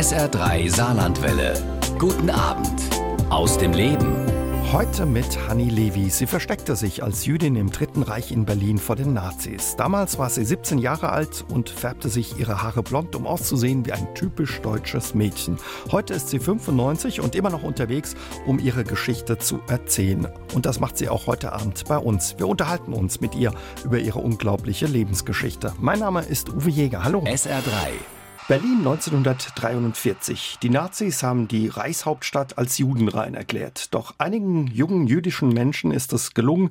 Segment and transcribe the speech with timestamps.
[0.00, 1.52] SR3 Saarlandwelle.
[1.98, 2.80] Guten Abend
[3.28, 4.16] aus dem Leben.
[4.72, 6.08] Heute mit Hanni Levi.
[6.08, 9.76] Sie versteckte sich als Jüdin im Dritten Reich in Berlin vor den Nazis.
[9.76, 13.92] Damals war sie 17 Jahre alt und färbte sich ihre Haare blond, um auszusehen wie
[13.92, 15.58] ein typisch deutsches Mädchen.
[15.92, 20.28] Heute ist sie 95 und immer noch unterwegs, um ihre Geschichte zu erzählen.
[20.54, 22.36] Und das macht sie auch heute Abend bei uns.
[22.38, 23.52] Wir unterhalten uns mit ihr
[23.84, 25.74] über ihre unglaubliche Lebensgeschichte.
[25.78, 27.04] Mein Name ist Uwe Jäger.
[27.04, 27.22] Hallo.
[27.24, 28.19] SR3
[28.50, 30.58] Berlin 1943.
[30.60, 33.94] Die Nazis haben die Reichshauptstadt als judenrein erklärt.
[33.94, 36.70] Doch einigen jungen jüdischen Menschen ist es gelungen,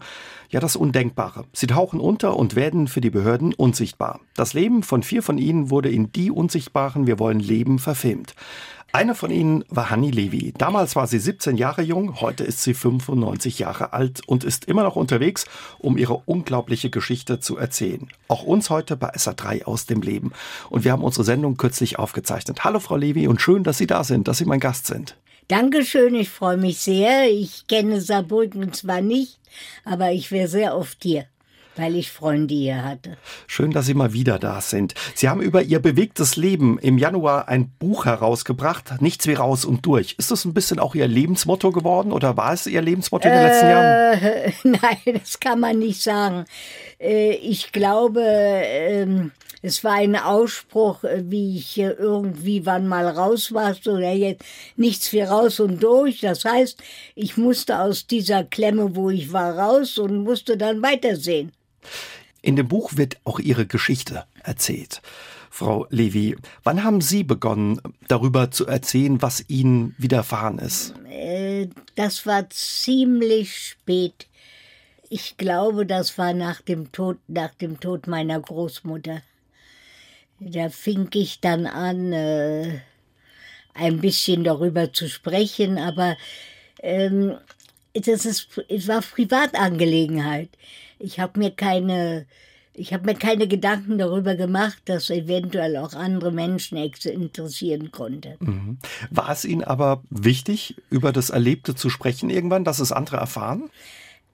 [0.50, 1.46] ja das Undenkbare.
[1.54, 4.20] Sie tauchen unter und werden für die Behörden unsichtbar.
[4.36, 8.36] Das Leben von vier von ihnen wurde in Die Unsichtbaren Wir wollen leben verfilmt.
[8.92, 10.52] Eine von ihnen war Hanni Levi.
[10.58, 14.82] Damals war sie 17 Jahre jung, heute ist sie 95 Jahre alt und ist immer
[14.82, 15.46] noch unterwegs,
[15.78, 18.08] um ihre unglaubliche Geschichte zu erzählen.
[18.28, 20.32] Auch uns heute bei SA3 aus dem Leben.
[20.72, 22.64] Und wir haben unsere Sendung kürzlich aufgezeichnet.
[22.64, 25.16] Hallo Frau Levi und schön, dass Sie da sind, dass Sie mein Gast sind.
[25.50, 27.30] Dankeschön, ich freue mich sehr.
[27.30, 29.40] Ich kenne Saarbrücken zwar nicht,
[29.86, 31.28] aber ich wäre sehr oft hier
[31.80, 33.18] weil ich Freunde hier hatte.
[33.48, 34.94] Schön, dass Sie mal wieder da sind.
[35.16, 39.86] Sie haben über Ihr bewegtes Leben im Januar ein Buch herausgebracht, Nichts wie raus und
[39.86, 40.16] durch.
[40.18, 43.44] Ist das ein bisschen auch Ihr Lebensmotto geworden oder war es Ihr Lebensmotto in den
[43.44, 44.20] letzten Jahren?
[44.20, 46.46] Äh, nein, das kann man nicht sagen.
[47.00, 53.54] Äh, ich glaube, ähm, es war ein Ausspruch, äh, wie ich irgendwie wann mal raus
[53.54, 54.44] war, oder jetzt
[54.78, 56.22] nichts wie raus und durch.
[56.22, 56.82] Das heißt,
[57.16, 61.52] ich musste aus dieser Klemme, wo ich war, raus und musste dann weitersehen.
[62.42, 65.02] In dem Buch wird auch Ihre Geschichte erzählt.
[65.50, 70.94] Frau Levi, wann haben Sie begonnen, darüber zu erzählen, was Ihnen widerfahren ist?
[71.10, 74.28] Äh, das war ziemlich spät.
[75.10, 79.22] Ich glaube, das war nach dem Tod, nach dem Tod meiner Großmutter.
[80.40, 82.80] Da fing ich dann an, äh,
[83.74, 86.16] ein bisschen darüber zu sprechen, aber
[86.82, 87.38] ähm,
[87.94, 90.50] das ist, es war Privatangelegenheit.
[91.00, 92.26] Ich habe mir keine,
[92.74, 98.38] ich habe mir keine Gedanken darüber gemacht, dass eventuell auch andere Menschen interessieren konnte.
[98.40, 98.78] Mhm.
[99.10, 103.70] War es Ihnen aber wichtig, über das Erlebte zu sprechen irgendwann, dass es andere erfahren?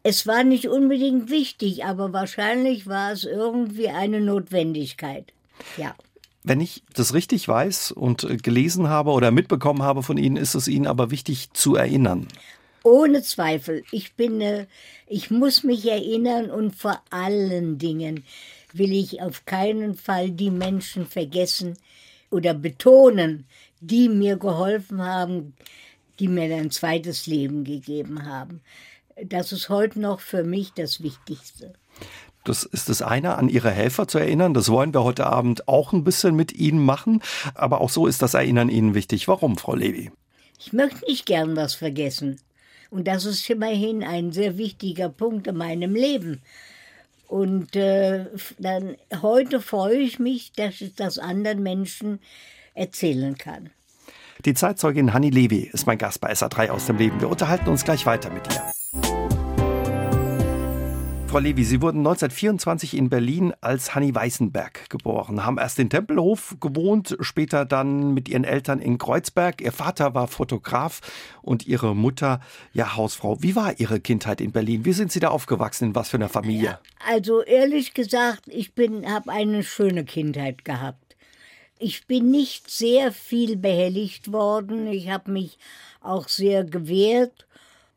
[0.03, 5.33] Es war nicht unbedingt wichtig, aber wahrscheinlich war es irgendwie eine Notwendigkeit.
[5.77, 5.95] Ja.
[6.43, 10.67] Wenn ich das richtig weiß und gelesen habe oder mitbekommen habe von Ihnen, ist es
[10.67, 12.27] Ihnen aber wichtig zu erinnern.
[12.85, 13.83] Ohne Zweifel.
[13.91, 14.67] Ich bin, äh,
[15.07, 18.23] ich muss mich erinnern und vor allen Dingen
[18.73, 21.79] will ich auf keinen Fall die Menschen vergessen
[22.29, 23.47] oder betonen,
[23.79, 25.55] die mir geholfen haben,
[26.19, 28.61] die mir ein zweites Leben gegeben haben.
[29.23, 31.73] Das ist heute noch für mich das Wichtigste.
[32.43, 34.53] Das ist das eine, an Ihre Helfer zu erinnern.
[34.53, 37.23] Das wollen wir heute Abend auch ein bisschen mit Ihnen machen.
[37.55, 39.27] Aber auch so ist das Erinnern Ihnen wichtig.
[39.27, 40.11] Warum, Frau Levy?
[40.59, 42.39] Ich möchte nicht gern was vergessen.
[42.89, 46.41] Und das ist immerhin ein sehr wichtiger Punkt in meinem Leben.
[47.27, 48.25] Und äh,
[48.59, 52.19] dann heute freue ich mich, dass ich das anderen Menschen
[52.73, 53.71] erzählen kann.
[54.43, 57.19] Die Zeitzeugin Hanni Levi ist mein Gast bei SA3 aus dem Leben.
[57.21, 58.74] Wir unterhalten uns gleich weiter mit ihr.
[61.35, 66.55] Frau Levi, Sie wurden 1924 in Berlin als Hanni Weißenberg geboren, haben erst in Tempelhof
[66.61, 69.59] gewohnt, später dann mit Ihren Eltern in Kreuzberg.
[69.59, 71.01] Ihr Vater war Fotograf
[71.41, 72.39] und Ihre Mutter
[72.71, 73.43] ja Hausfrau.
[73.43, 74.85] Wie war Ihre Kindheit in Berlin?
[74.85, 75.89] Wie sind Sie da aufgewachsen?
[75.89, 76.79] In was für einer Familie?
[77.05, 78.71] Also ehrlich gesagt, ich
[79.05, 81.17] habe eine schöne Kindheit gehabt.
[81.79, 84.87] Ich bin nicht sehr viel behelligt worden.
[84.87, 85.57] Ich habe mich
[85.99, 87.44] auch sehr gewehrt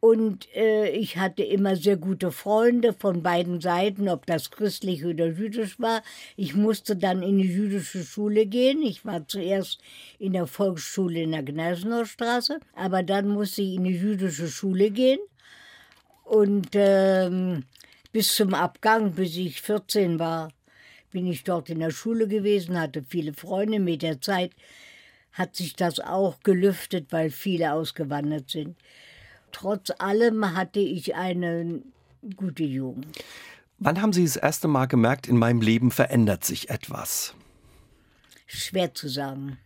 [0.00, 5.26] und äh, ich hatte immer sehr gute Freunde von beiden Seiten, ob das christlich oder
[5.26, 6.02] jüdisch war.
[6.36, 8.80] Ich musste dann in die jüdische Schule gehen.
[8.82, 9.80] Ich war zuerst
[10.20, 14.90] in der Volksschule in der Gneisenauer Straße, aber dann musste ich in die jüdische Schule
[14.90, 15.18] gehen.
[16.24, 17.64] Und ähm,
[18.12, 20.52] bis zum Abgang, bis ich 14 war,
[21.10, 23.80] bin ich dort in der Schule gewesen, hatte viele Freunde.
[23.80, 24.52] Mit der Zeit
[25.32, 28.76] hat sich das auch gelüftet, weil viele ausgewandert sind.
[29.52, 31.82] Trotz allem hatte ich eine
[32.36, 33.06] gute Jugend.
[33.78, 37.34] Wann haben Sie das erste Mal gemerkt, in meinem Leben verändert sich etwas?
[38.46, 39.58] Schwer zu sagen.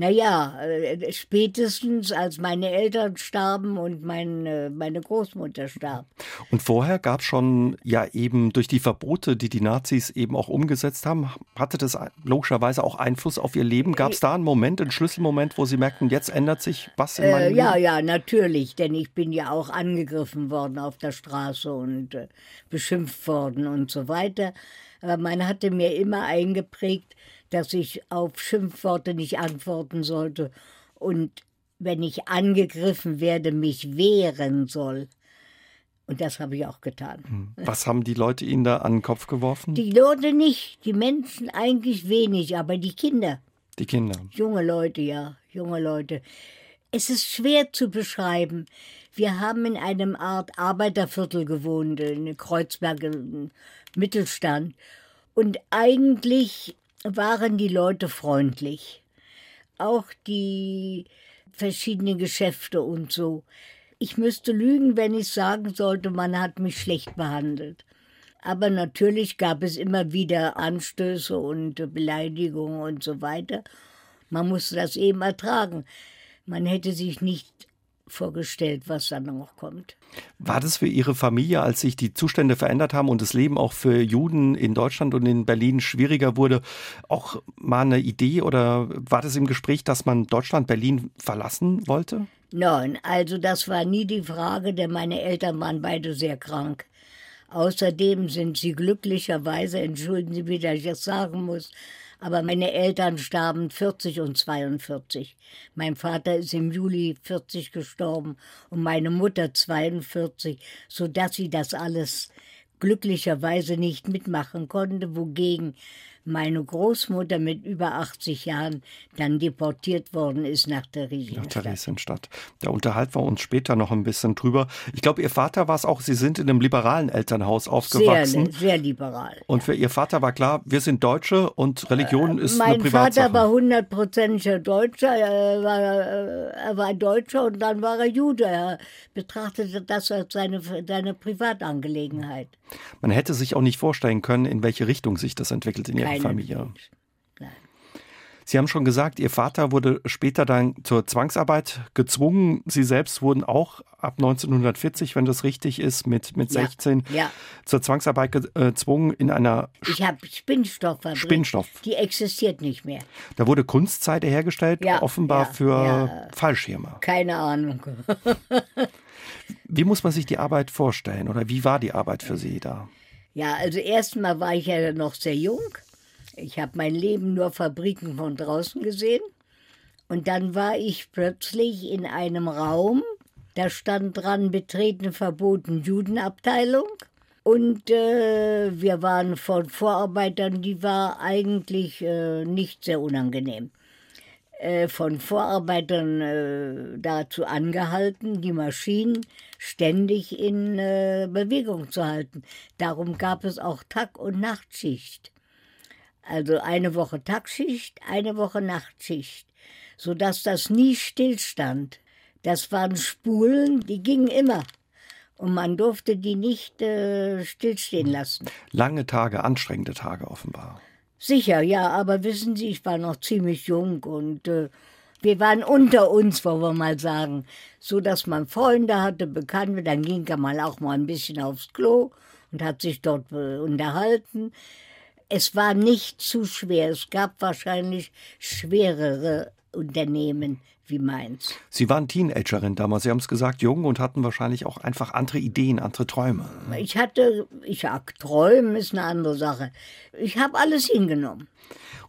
[0.00, 6.06] Naja, äh, spätestens als meine Eltern starben und mein, äh, meine Großmutter starb.
[6.52, 10.46] Und vorher gab es schon ja eben durch die Verbote, die die Nazis eben auch
[10.46, 13.92] umgesetzt haben, hatte das logischerweise auch Einfluss auf ihr Leben?
[13.94, 17.32] Gab es da einen Moment, einen Schlüsselmoment, wo Sie merkten, jetzt ändert sich was in
[17.32, 17.58] meinem äh, Leben?
[17.58, 22.28] Ja, ja, natürlich, denn ich bin ja auch angegriffen worden auf der Straße und äh,
[22.70, 24.54] beschimpft worden und so weiter.
[25.00, 27.16] Aber man hatte mir immer eingeprägt,
[27.50, 30.50] dass ich auf Schimpfworte nicht antworten sollte
[30.94, 31.42] und
[31.78, 35.08] wenn ich angegriffen werde, mich wehren soll.
[36.06, 37.22] Und das habe ich auch getan.
[37.28, 37.48] Hm.
[37.56, 39.74] Was haben die Leute Ihnen da an den Kopf geworfen?
[39.74, 43.40] Die Leute nicht, die Menschen eigentlich wenig, aber die Kinder.
[43.78, 44.18] Die Kinder.
[44.30, 46.22] Junge Leute, ja, junge Leute.
[46.90, 48.64] Es ist schwer zu beschreiben.
[49.14, 53.50] Wir haben in einem Art Arbeiterviertel gewohnt, in Kreuzberg, im
[53.94, 54.74] Mittelstand.
[55.34, 56.74] Und eigentlich
[57.04, 59.02] waren die Leute freundlich.
[59.78, 61.04] Auch die
[61.52, 63.44] verschiedenen Geschäfte und so.
[63.98, 67.84] Ich müsste lügen, wenn ich sagen sollte, man hat mich schlecht behandelt.
[68.40, 73.64] Aber natürlich gab es immer wieder Anstöße und Beleidigungen und so weiter.
[74.30, 75.84] Man musste das eben ertragen.
[76.46, 77.67] Man hätte sich nicht
[78.08, 79.96] vorgestellt, was dann noch kommt.
[80.38, 83.72] War das für Ihre Familie, als sich die Zustände verändert haben und das Leben auch
[83.72, 86.62] für Juden in Deutschland und in Berlin schwieriger wurde,
[87.08, 92.26] auch mal eine Idee oder war das im Gespräch, dass man Deutschland, Berlin verlassen wollte?
[92.50, 96.86] Nein, also das war nie die Frage, denn meine Eltern waren beide sehr krank.
[97.50, 101.70] Außerdem sind sie glücklicherweise, entschuldigen Sie, wie ich das sagen muss,
[102.20, 105.36] aber meine Eltern starben 40 und 42.
[105.74, 108.36] Mein Vater ist im Juli 40 gestorben
[108.70, 112.30] und meine Mutter 42, so dass sie das alles
[112.80, 115.74] glücklicherweise nicht mitmachen konnte, wogegen
[116.28, 118.82] meine Großmutter mit über 80 Jahren
[119.16, 121.44] dann deportiert worden ist nach Theresienstadt.
[121.44, 122.28] Nach Theresienstadt.
[122.60, 124.68] Da unterhalten wir uns später noch ein bisschen drüber.
[124.92, 128.52] Ich glaube, Ihr Vater war es auch, Sie sind in einem liberalen Elternhaus aufgewachsen.
[128.52, 129.36] Sehr, sehr liberal.
[129.46, 132.78] Und für Ihr Vater war klar, wir sind Deutsche und Religion äh, ist mein eine
[132.78, 133.24] Privatsache.
[133.24, 138.44] Mein Vater war hundertprozentiger Deutscher, er war, er war Deutscher und dann war er Jude.
[138.44, 138.78] Er
[139.14, 142.57] betrachtete das als seine, seine Privatangelegenheit.
[143.00, 146.20] Man hätte sich auch nicht vorstellen können, in welche Richtung sich das entwickelt in Ihrer
[146.20, 146.72] Familie.
[148.48, 152.62] Sie haben schon gesagt, Ihr Vater wurde später dann zur Zwangsarbeit gezwungen.
[152.64, 157.30] Sie selbst wurden auch ab 1940, wenn das richtig ist, mit, mit 16 ja, ja.
[157.66, 161.18] zur Zwangsarbeit äh, gezwungen in einer Ich habe Spinnstofffabrik.
[161.18, 161.68] Spinnstoff.
[161.84, 163.00] Die existiert nicht mehr.
[163.36, 166.96] Da wurde Kunstseide hergestellt, ja, offenbar für Fallschirme.
[167.00, 167.82] Keine Ahnung.
[169.64, 172.88] wie muss man sich die Arbeit vorstellen oder wie war die Arbeit für Sie da?
[173.34, 175.62] Ja, also erstmal war ich ja noch sehr jung.
[176.36, 179.22] Ich habe mein Leben nur Fabriken von draußen gesehen.
[180.08, 183.02] Und dann war ich plötzlich in einem Raum,
[183.54, 186.88] da stand dran Betreten verboten Judenabteilung.
[187.42, 193.70] Und äh, wir waren von Vorarbeitern, die war eigentlich äh, nicht sehr unangenehm.
[194.58, 199.24] Äh, von Vorarbeitern äh, dazu angehalten, die Maschinen
[199.56, 202.42] ständig in äh, Bewegung zu halten.
[202.76, 205.30] Darum gab es auch Tag- und Nachtschicht.
[206.22, 209.46] Also eine Woche Tagschicht, eine Woche Nachtschicht,
[209.96, 212.00] sodass das nie stillstand.
[212.42, 214.64] Das waren Spulen, die gingen immer.
[215.36, 218.46] Und man durfte die nicht äh, stillstehen lassen.
[218.72, 220.80] Lange Tage, anstrengende Tage offenbar.
[221.18, 224.68] Sicher, ja, aber wissen Sie, ich war noch ziemlich jung und äh,
[225.20, 227.44] wir waren unter uns, wollen wir mal sagen,
[227.80, 232.10] so dass man Freunde hatte, Bekannte, dann ging man auch mal ein bisschen aufs Klo
[232.52, 234.52] und hat sich dort äh, unterhalten
[235.28, 236.90] es war nicht zu schwer.
[236.90, 241.54] Es gab wahrscheinlich schwerere Unternehmen wie meins.
[241.70, 245.38] Sie waren Teenagerin damals, Sie haben es gesagt, jung und hatten wahrscheinlich auch einfach andere
[245.38, 246.48] Ideen, andere Träume.
[246.78, 249.70] Ich hatte, ich sag, Träumen ist eine andere Sache.
[250.18, 251.48] Ich habe alles hingenommen.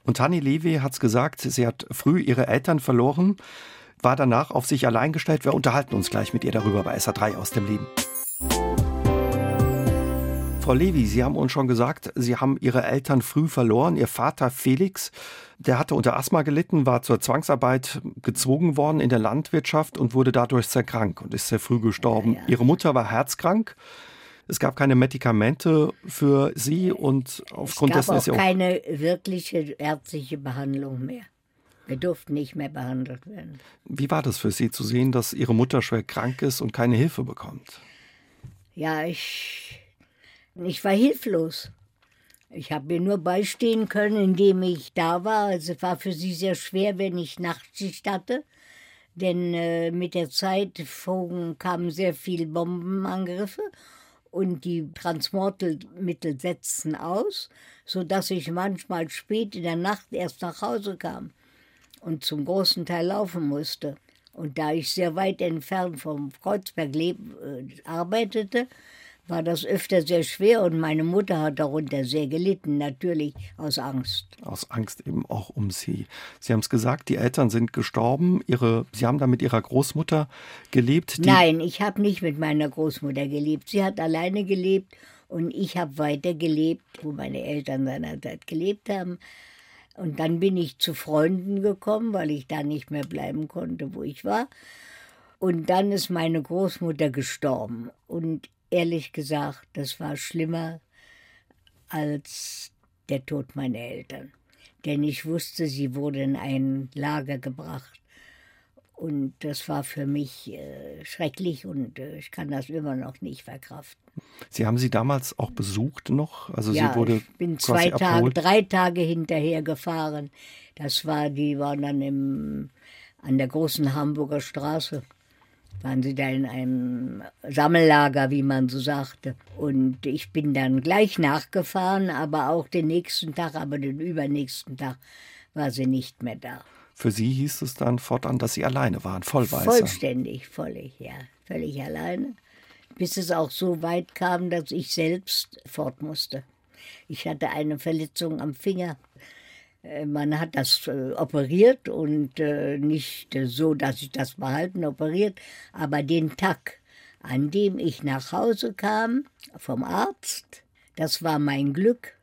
[0.05, 3.37] Und Tanni Levi hat es gesagt, sie hat früh ihre Eltern verloren,
[4.01, 5.45] war danach auf sich allein gestellt.
[5.45, 7.87] Wir unterhalten uns gleich mit ihr darüber bei SA3 aus dem Leben.
[10.69, 13.97] Frau Levi, Sie haben uns schon gesagt, Sie haben Ihre Eltern früh verloren.
[13.97, 15.11] Ihr Vater Felix,
[15.57, 20.31] der hatte unter Asthma gelitten, war zur Zwangsarbeit gezwungen worden in der Landwirtschaft und wurde
[20.31, 22.33] dadurch sehr krank und ist sehr früh gestorben.
[22.33, 22.47] Ja, ja.
[22.49, 23.75] Ihre Mutter war herzkrank.
[24.47, 30.37] Es gab keine Medikamente für sie und aufgrund dessen ist sie auch keine wirkliche ärztliche
[30.37, 31.23] Behandlung mehr.
[31.87, 33.57] Wir durften nicht mehr behandelt werden.
[33.85, 36.95] Wie war das für Sie zu sehen, dass Ihre Mutter schwer krank ist und keine
[36.95, 37.81] Hilfe bekommt?
[38.75, 39.81] Ja, ich
[40.65, 41.71] ich war hilflos.
[42.49, 45.47] Ich habe mir nur beistehen können, indem ich da war.
[45.47, 48.43] Also es war für sie sehr schwer, wenn ich Nachtschicht hatte.
[49.13, 53.61] Denn äh, mit der Zeit flogen, kamen sehr viele Bombenangriffe
[54.31, 57.49] und die Transportmittel setzten aus,
[57.85, 61.31] sodass ich manchmal spät in der Nacht erst nach Hause kam
[62.01, 63.95] und zum großen Teil laufen musste.
[64.33, 68.67] Und da ich sehr weit entfernt vom Kreuzberg leb, äh, arbeitete,
[69.29, 74.27] war das öfter sehr schwer und meine Mutter hat darunter sehr gelitten, natürlich aus Angst.
[74.41, 76.07] Aus Angst eben auch um sie.
[76.39, 78.41] Sie haben es gesagt, die Eltern sind gestorben.
[78.47, 80.29] Ihre, sie haben da mit ihrer Großmutter
[80.71, 81.19] gelebt.
[81.19, 83.69] Nein, ich habe nicht mit meiner Großmutter gelebt.
[83.69, 84.95] Sie hat alleine gelebt
[85.27, 89.19] und ich habe weiter gelebt, wo meine Eltern seinerzeit gelebt haben.
[89.95, 94.03] Und dann bin ich zu Freunden gekommen, weil ich da nicht mehr bleiben konnte, wo
[94.03, 94.47] ich war.
[95.39, 97.89] Und dann ist meine Großmutter gestorben.
[98.07, 100.81] Und ehrlich gesagt, das war schlimmer
[101.89, 102.71] als
[103.09, 104.31] der Tod meiner Eltern.
[104.85, 107.99] Denn ich wusste, sie wurde in ein Lager gebracht.
[108.95, 113.43] Und das war für mich äh, schrecklich und äh, ich kann das immer noch nicht
[113.43, 113.97] verkraften.
[114.49, 116.53] Sie haben sie damals auch besucht noch?
[116.53, 120.31] Also ja, sie wurde ich bin zwei Tage, drei Tage hinterher gefahren.
[120.75, 122.69] Das war, die waren dann im,
[123.21, 125.03] an der großen Hamburger Straße
[125.81, 129.35] waren sie da in einem Sammellager, wie man so sagte.
[129.57, 134.97] Und ich bin dann gleich nachgefahren, aber auch den nächsten Tag, aber den übernächsten Tag
[135.53, 136.63] war sie nicht mehr da.
[136.95, 139.63] Für Sie hieß es dann fortan, dass Sie alleine waren, vollweise.
[139.63, 141.13] Vollständig, völlig, ja,
[141.45, 142.35] völlig alleine.
[142.97, 146.43] Bis es auch so weit kam, dass ich selbst fort musste.
[147.07, 148.97] Ich hatte eine Verletzung am Finger
[150.05, 155.39] man hat das äh, operiert und äh, nicht so, dass ich das behalten operiert,
[155.71, 156.79] aber den Tag,
[157.21, 159.25] an dem ich nach Hause kam
[159.57, 160.63] vom Arzt,
[160.95, 162.15] das war mein Glück,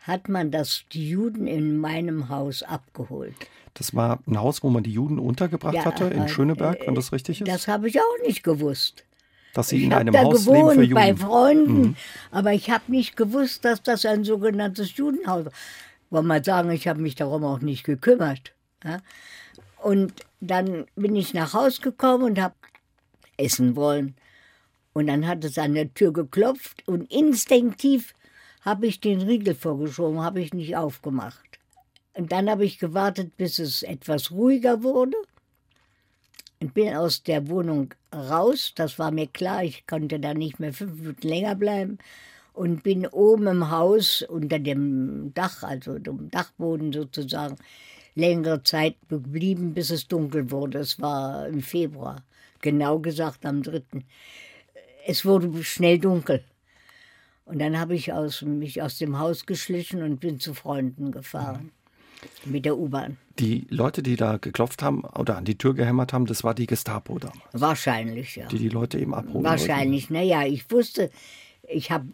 [0.00, 3.34] hat man das die Juden in meinem Haus abgeholt.
[3.74, 7.12] Das war ein Haus, wo man die Juden untergebracht ja, hatte in Schöneberg, wenn das
[7.12, 7.48] richtig ist?
[7.48, 9.04] Das habe ich auch nicht gewusst.
[9.52, 10.94] Dass Sie ich in einem da Haus gewohnt, leben für Juden.
[10.94, 11.96] bei Freunden, mhm.
[12.30, 15.52] aber ich habe nicht gewusst, dass das ein sogenanntes Judenhaus war
[16.10, 18.54] wollen wir sagen, ich habe mich darum auch nicht gekümmert.
[18.84, 19.00] Ja?
[19.82, 22.54] Und dann bin ich nach Hause gekommen und habe
[23.36, 24.16] essen wollen.
[24.92, 28.14] Und dann hat es an der Tür geklopft und instinktiv
[28.62, 31.58] habe ich den Riegel vorgeschoben, habe ich nicht aufgemacht.
[32.14, 35.16] Und dann habe ich gewartet, bis es etwas ruhiger wurde
[36.60, 38.72] und bin aus der Wohnung raus.
[38.74, 41.98] Das war mir klar, ich konnte da nicht mehr fünf Minuten länger bleiben
[42.56, 47.56] und bin oben im Haus unter dem Dach, also dem Dachboden sozusagen,
[48.14, 50.78] längere Zeit geblieben, bis es dunkel wurde.
[50.78, 52.24] Es war im Februar,
[52.62, 53.82] genau gesagt am 3.
[55.06, 56.42] Es wurde schnell dunkel.
[57.44, 61.70] Und dann habe ich aus, mich aus dem Haus geschlichen und bin zu Freunden gefahren.
[62.44, 62.52] Mhm.
[62.52, 63.18] Mit der U-Bahn.
[63.38, 66.66] Die Leute, die da geklopft haben oder an die Tür gehämmert haben, das war die
[66.66, 67.42] Gestapo damals.
[67.52, 68.48] Wahrscheinlich, ja.
[68.48, 69.44] Die die Leute eben abholen.
[69.44, 71.10] Wahrscheinlich, naja, ich wusste,
[71.68, 72.06] ich habe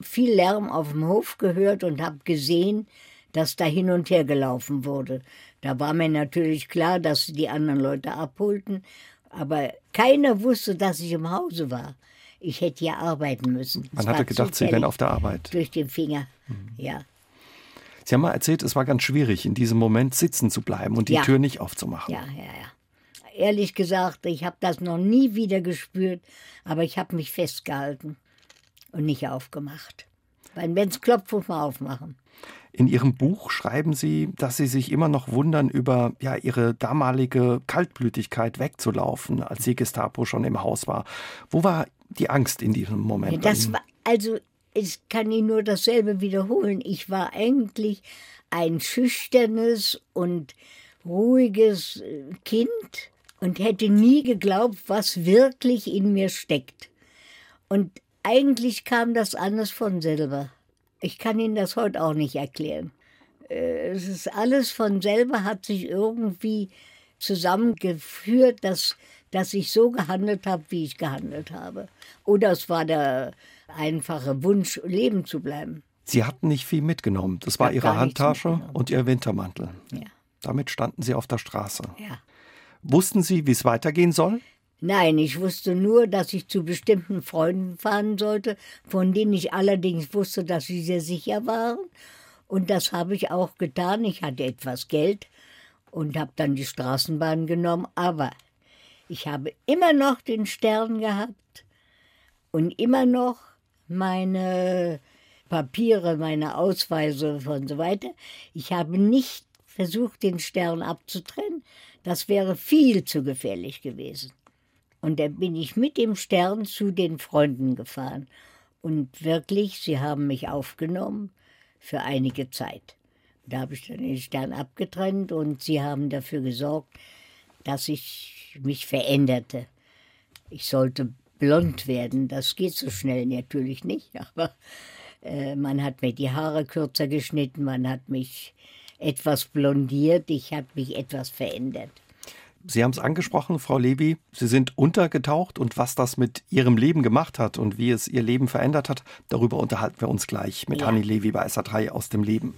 [0.00, 2.86] viel Lärm auf dem Hof gehört und habe gesehen,
[3.32, 5.22] dass da hin und her gelaufen wurde.
[5.60, 8.82] Da war mir natürlich klar, dass sie die anderen Leute abholten,
[9.30, 11.94] aber keiner wusste, dass ich im Hause war.
[12.40, 13.88] Ich hätte ja arbeiten müssen.
[13.92, 15.52] Man hatte gedacht, Sie wären auf der Arbeit.
[15.52, 16.70] Durch den Finger, mhm.
[16.78, 17.02] ja.
[18.04, 21.10] Sie haben mal erzählt, es war ganz schwierig, in diesem Moment sitzen zu bleiben und
[21.10, 21.22] die ja.
[21.22, 22.12] Tür nicht aufzumachen.
[22.12, 23.36] Ja, ja, ja.
[23.36, 26.20] Ehrlich gesagt, ich habe das noch nie wieder gespürt,
[26.64, 28.16] aber ich habe mich festgehalten
[28.92, 30.06] und nicht aufgemacht.
[30.54, 32.16] Weil wenn es klopft, muss man aufmachen.
[32.72, 37.60] In Ihrem Buch schreiben Sie, dass Sie sich immer noch wundern über ja, Ihre damalige
[37.66, 41.04] Kaltblütigkeit wegzulaufen, als die Gestapo schon im Haus war.
[41.50, 43.44] Wo war die Angst in diesem Moment?
[43.44, 44.38] Das war, also,
[44.72, 46.80] ich kann Ihnen nur dasselbe wiederholen.
[46.84, 48.02] Ich war eigentlich
[48.50, 50.54] ein schüchternes und
[51.04, 52.68] ruhiges äh, Kind
[53.40, 56.90] und hätte nie geglaubt, was wirklich in mir steckt.
[57.68, 60.50] Und eigentlich kam das alles von selber.
[61.00, 62.92] Ich kann Ihnen das heute auch nicht erklären.
[63.48, 66.70] Äh, es ist alles von selber, hat sich irgendwie
[67.18, 68.96] zusammengeführt, dass,
[69.30, 71.88] dass ich so gehandelt habe, wie ich gehandelt habe.
[72.24, 73.32] Oder es war der
[73.68, 75.82] einfache Wunsch, leben zu bleiben.
[76.04, 77.38] Sie hatten nicht viel mitgenommen.
[77.40, 79.68] Das war Ihre Handtasche und Ihr Wintermantel.
[79.92, 80.06] Ja.
[80.42, 81.84] Damit standen Sie auf der Straße.
[81.98, 82.18] Ja.
[82.82, 84.40] Wussten Sie, wie es weitergehen soll?
[84.82, 88.56] Nein, ich wusste nur, dass ich zu bestimmten Freunden fahren sollte,
[88.88, 91.78] von denen ich allerdings wusste, dass sie sehr sicher waren.
[92.48, 94.04] Und das habe ich auch getan.
[94.04, 95.26] Ich hatte etwas Geld
[95.90, 97.86] und habe dann die Straßenbahn genommen.
[97.94, 98.30] Aber
[99.08, 101.64] ich habe immer noch den Stern gehabt
[102.50, 103.38] und immer noch
[103.86, 105.00] meine
[105.50, 108.10] Papiere, meine Ausweise und so weiter.
[108.54, 111.64] Ich habe nicht versucht, den Stern abzutrennen.
[112.02, 114.32] Das wäre viel zu gefährlich gewesen.
[115.00, 118.28] Und da bin ich mit dem Stern zu den Freunden gefahren.
[118.82, 121.30] Und wirklich, sie haben mich aufgenommen
[121.78, 122.96] für einige Zeit.
[123.46, 126.94] Da habe ich dann den Stern abgetrennt und sie haben dafür gesorgt,
[127.64, 129.66] dass ich mich veränderte.
[130.50, 132.28] Ich sollte blond werden.
[132.28, 134.54] Das geht so schnell natürlich nicht, aber
[135.22, 138.54] äh, man hat mir die Haare kürzer geschnitten, man hat mich
[138.98, 141.90] etwas blondiert, ich habe mich etwas verändert.
[142.66, 147.02] Sie haben es angesprochen, Frau Levy, Sie sind untergetaucht und was das mit Ihrem Leben
[147.02, 150.82] gemacht hat und wie es Ihr Leben verändert hat, darüber unterhalten wir uns gleich mit
[150.82, 150.86] ja.
[150.86, 152.54] Hanni Levy bei SA3 aus dem Leben.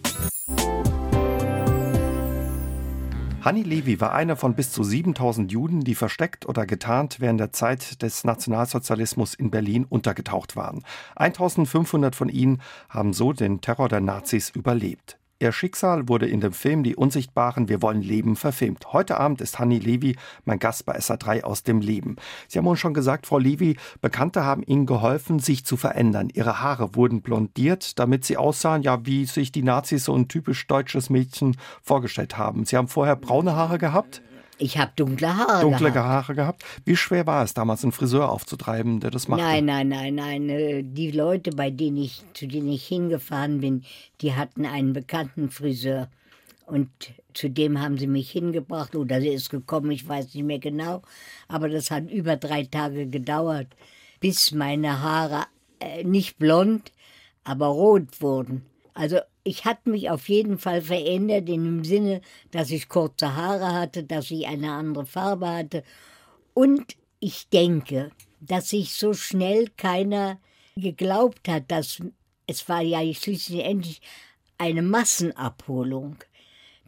[3.42, 7.52] Hanni Levy war einer von bis zu 7000 Juden, die versteckt oder getarnt während der
[7.52, 10.84] Zeit des Nationalsozialismus in Berlin untergetaucht waren.
[11.16, 15.18] 1500 von ihnen haben so den Terror der Nazis überlebt.
[15.42, 18.92] Ihr Schicksal wurde in dem Film Die Unsichtbaren, Wir wollen leben verfilmt.
[18.92, 22.14] Heute Abend ist Hanni Levi mein Gast bei SA3 aus dem Leben.
[22.46, 26.28] Sie haben uns schon gesagt, Frau Levi, Bekannte haben Ihnen geholfen, sich zu verändern.
[26.32, 30.64] Ihre Haare wurden blondiert, damit sie aussahen, ja, wie sich die Nazis so ein typisch
[30.68, 32.64] deutsches Mädchen vorgestellt haben.
[32.64, 34.22] Sie haben vorher braune Haare gehabt?
[34.58, 36.08] Ich habe dunkle Haare Dunkle gehabt.
[36.08, 36.64] Haare gehabt.
[36.84, 39.42] Wie schwer war es damals, einen Friseur aufzutreiben, der das machte?
[39.42, 40.48] Nein, nein, nein, nein.
[40.48, 43.84] Äh, die Leute, bei denen ich, zu denen ich hingefahren bin,
[44.20, 46.08] die hatten einen bekannten Friseur.
[46.66, 46.90] Und
[47.34, 51.02] zu dem haben sie mich hingebracht oder sie ist gekommen, ich weiß nicht mehr genau.
[51.48, 53.68] Aber das hat über drei Tage gedauert,
[54.20, 55.46] bis meine Haare
[55.80, 56.92] äh, nicht blond,
[57.44, 58.64] aber rot wurden.
[58.94, 62.20] Also ich hatte mich auf jeden Fall verändert in dem Sinne,
[62.50, 65.82] dass ich kurze Haare hatte, dass ich eine andere Farbe hatte.
[66.54, 70.38] Und ich denke, dass sich so schnell keiner
[70.76, 72.02] geglaubt hat, dass
[72.46, 74.00] es war ja schließlich endlich
[74.58, 76.16] eine Massenabholung,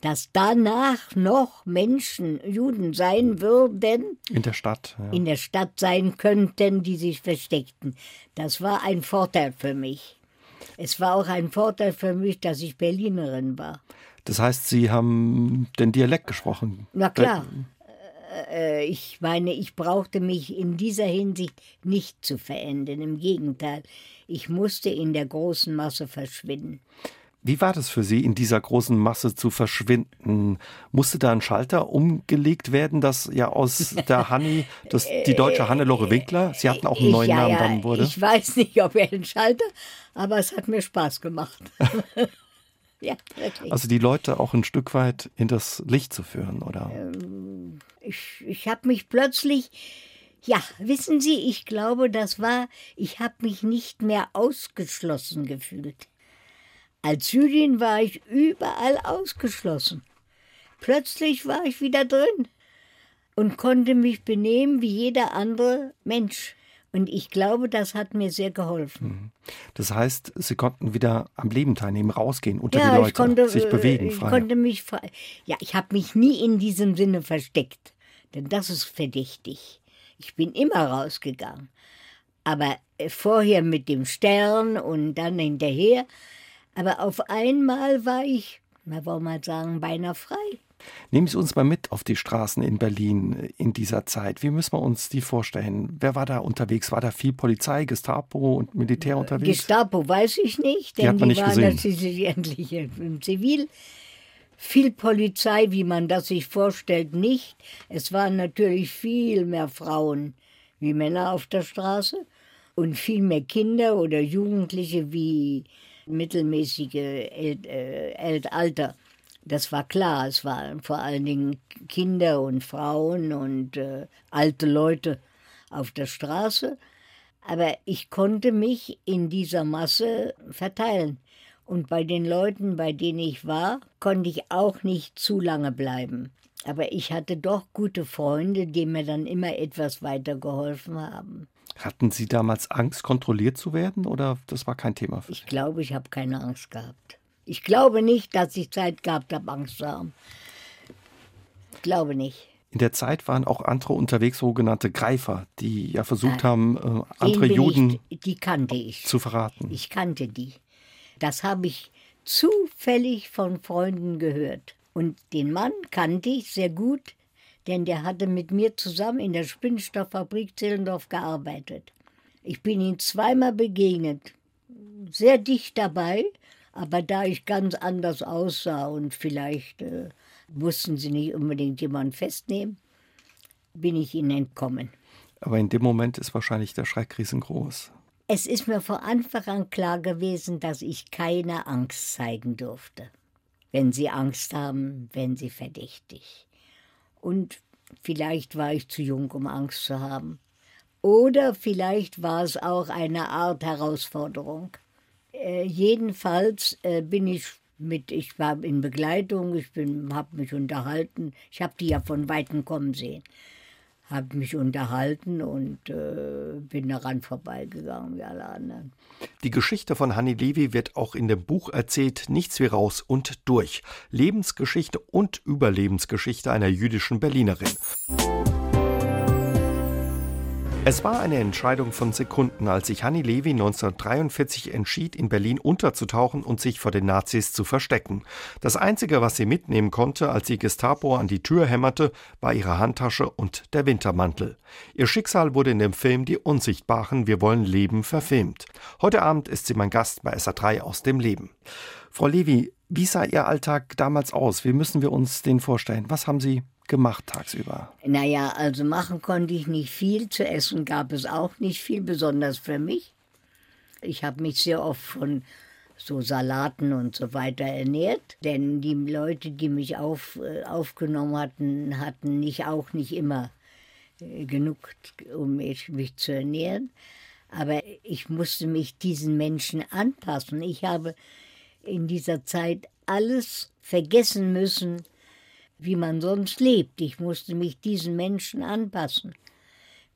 [0.01, 4.19] dass danach noch Menschen, Juden sein würden.
[4.29, 4.97] In der Stadt.
[4.99, 5.11] Ja.
[5.11, 7.97] In der Stadt sein könnten, die sich versteckten.
[8.35, 10.19] Das war ein Vorteil für mich.
[10.77, 13.81] Es war auch ein Vorteil für mich, dass ich Berlinerin war.
[14.25, 16.87] Das heißt, Sie haben den Dialekt gesprochen?
[16.93, 17.45] Na klar.
[18.49, 23.01] Äh, äh, ich meine, ich brauchte mich in dieser Hinsicht nicht zu verändern.
[23.01, 23.83] Im Gegenteil,
[24.27, 26.81] ich musste in der großen Masse verschwinden.
[27.47, 30.59] Wie war das für Sie, in dieser großen Masse zu verschwinden?
[30.93, 36.09] Musste da ein Schalter umgelegt werden, dass ja aus der Hanni, das, die deutsche Hannelore
[36.09, 38.05] Winkler, Sie hatten auch einen neuen ja, Namen dann wurde?
[38.05, 39.67] Ich weiß nicht, ob er ein Schalter,
[40.15, 41.63] aber es hat mir Spaß gemacht.
[43.01, 43.71] ja, wirklich.
[43.71, 46.91] Also die Leute auch ein Stück weit in das Licht zu führen, oder?
[46.95, 49.71] Ähm, ich ich habe mich plötzlich
[50.47, 56.09] ja, wissen Sie, ich glaube, das war, ich habe mich nicht mehr ausgeschlossen gefühlt.
[57.05, 60.03] Als Jüdin war ich überall ausgeschlossen.
[60.81, 62.49] Plötzlich war ich wieder drin
[63.37, 66.57] und konnte mich benehmen wie jeder andere Mensch.
[66.93, 69.07] Und ich glaube, das hat mir sehr geholfen.
[69.07, 69.31] Mhm.
[69.75, 73.69] Das heißt, Sie konnten wieder am Leben teilnehmen, rausgehen, unter ja, die Leute, konnte, sich
[73.69, 74.11] bewegen.
[74.11, 74.27] Frei.
[74.27, 75.11] Ich konnte mich frei.
[75.45, 77.93] Ja, ich habe mich nie in diesem Sinne versteckt,
[78.35, 79.83] denn das ist verdächtig.
[80.17, 81.69] Ich bin immer rausgegangen.
[82.45, 86.07] Aber äh, vorher mit dem Stern und dann hinterher
[86.75, 90.37] aber auf einmal war ich, na wollen wir sagen, beinahe frei.
[91.11, 94.43] Nehmen Sie uns mal mit auf die Straßen in Berlin in dieser Zeit.
[94.43, 95.97] Wie müssen wir uns die vorstellen?
[96.01, 96.93] Wer war da unterwegs?
[96.93, 99.59] War da viel Polizei, Gestapo und Militär unterwegs?
[99.59, 102.25] Gestapo weiß ich nicht, denn die, die nicht waren gesehen.
[102.27, 103.69] endlich im Zivil.
[104.57, 107.57] Viel Polizei, wie man das sich vorstellt, nicht.
[107.89, 110.35] Es waren natürlich viel mehr Frauen
[110.81, 112.27] wie Männer auf der Straße
[112.75, 115.65] und viel mehr Kinder oder Jugendliche wie
[116.07, 118.95] mittelmäßige äh, Alter.
[119.45, 120.27] Das war klar.
[120.27, 125.19] Es waren vor allen Dingen Kinder und Frauen und äh, alte Leute
[125.71, 126.79] auf der Straße.
[127.47, 131.19] Aber ich konnte mich in dieser Masse verteilen.
[131.67, 136.31] Und bei den Leuten, bei denen ich war, konnte ich auch nicht zu lange bleiben.
[136.65, 141.49] Aber ich hatte doch gute Freunde, die mir dann immer etwas weitergeholfen haben.
[141.77, 145.41] Hatten Sie damals Angst, kontrolliert zu werden oder das war kein Thema für Sie?
[145.41, 147.19] Ich glaube, ich habe keine Angst gehabt.
[147.47, 150.15] Ich glaube nicht, dass ich Zeit gehabt habe, Angst zu haben.
[151.75, 152.49] Ich glaube nicht.
[152.71, 157.03] In der Zeit waren auch andere unterwegs, sogenannte Greifer, die ja versucht ja, haben, äh,
[157.19, 159.05] andere Juden ich, die kannte ich.
[159.05, 159.69] zu verraten.
[159.71, 160.55] Ich kannte die.
[161.19, 161.93] Das habe ich
[162.25, 164.75] zufällig von Freunden gehört.
[164.93, 167.15] Und den Mann kannte ich sehr gut
[167.67, 171.93] denn der hatte mit mir zusammen in der Spinnstofffabrik Zehlendorf gearbeitet.
[172.43, 174.35] Ich bin ihm zweimal begegnet,
[175.11, 176.25] sehr dicht dabei,
[176.73, 180.09] aber da ich ganz anders aussah und vielleicht äh,
[180.49, 182.77] mussten sie nicht unbedingt jemanden festnehmen,
[183.73, 184.91] bin ich ihnen entkommen.
[185.41, 187.93] Aber in dem Moment ist wahrscheinlich der Schreck riesengroß.
[188.27, 193.11] Es ist mir von Anfang an klar gewesen, dass ich keine Angst zeigen durfte.
[193.71, 196.47] Wenn sie Angst haben, werden sie verdächtig.
[197.25, 197.63] Und
[198.03, 200.39] vielleicht war ich zu jung, um Angst zu haben.
[201.01, 204.77] Oder vielleicht war es auch eine Art Herausforderung.
[205.33, 207.47] Äh, jedenfalls äh, bin ich
[207.79, 209.71] mit, ich war in Begleitung, ich
[210.13, 211.33] habe mich unterhalten.
[211.51, 213.25] Ich habe die ja von Weitem kommen sehen.
[214.11, 218.93] Habe mich unterhalten und äh, bin daran vorbeigegangen wie alle anderen.
[219.43, 223.49] Die Geschichte von Hanni Levi wird auch in dem Buch erzählt, Nichts wie raus und
[223.49, 223.83] durch.
[224.11, 227.69] Lebensgeschichte und Überlebensgeschichte einer jüdischen Berlinerin.
[230.87, 236.43] Es war eine Entscheidung von Sekunden, als sich Hanni Levi 1943 entschied, in Berlin unterzutauchen
[236.43, 238.23] und sich vor den Nazis zu verstecken.
[238.61, 242.79] Das Einzige, was sie mitnehmen konnte, als die Gestapo an die Tür hämmerte, war ihre
[242.79, 244.59] Handtasche und der Wintermantel.
[244.93, 248.67] Ihr Schicksal wurde in dem Film Die Unsichtbaren Wir wollen leben verfilmt.
[249.01, 251.49] Heute Abend ist sie mein Gast bei SA3 aus dem Leben.
[252.11, 254.67] Frau Levi, wie sah Ihr Alltag damals aus?
[254.67, 256.05] Wie müssen wir uns den vorstellen?
[256.09, 257.93] Was haben Sie gemacht tagsüber?
[258.05, 260.29] Naja, also machen konnte ich nicht viel.
[260.29, 263.13] Zu essen gab es auch nicht viel, besonders für mich.
[264.01, 265.43] Ich habe mich sehr oft von
[265.97, 271.99] so Salaten und so weiter ernährt, denn die Leute, die mich auf, äh, aufgenommen hatten,
[272.01, 273.51] hatten nicht auch nicht immer
[274.21, 274.77] äh, genug,
[275.35, 276.91] um mich, mich zu ernähren.
[277.51, 280.61] Aber ich musste mich diesen Menschen anpassen.
[280.63, 281.15] Ich habe
[281.85, 285.05] in dieser Zeit alles vergessen müssen,
[285.79, 287.01] wie man sonst lebt.
[287.01, 289.35] Ich musste mich diesen Menschen anpassen,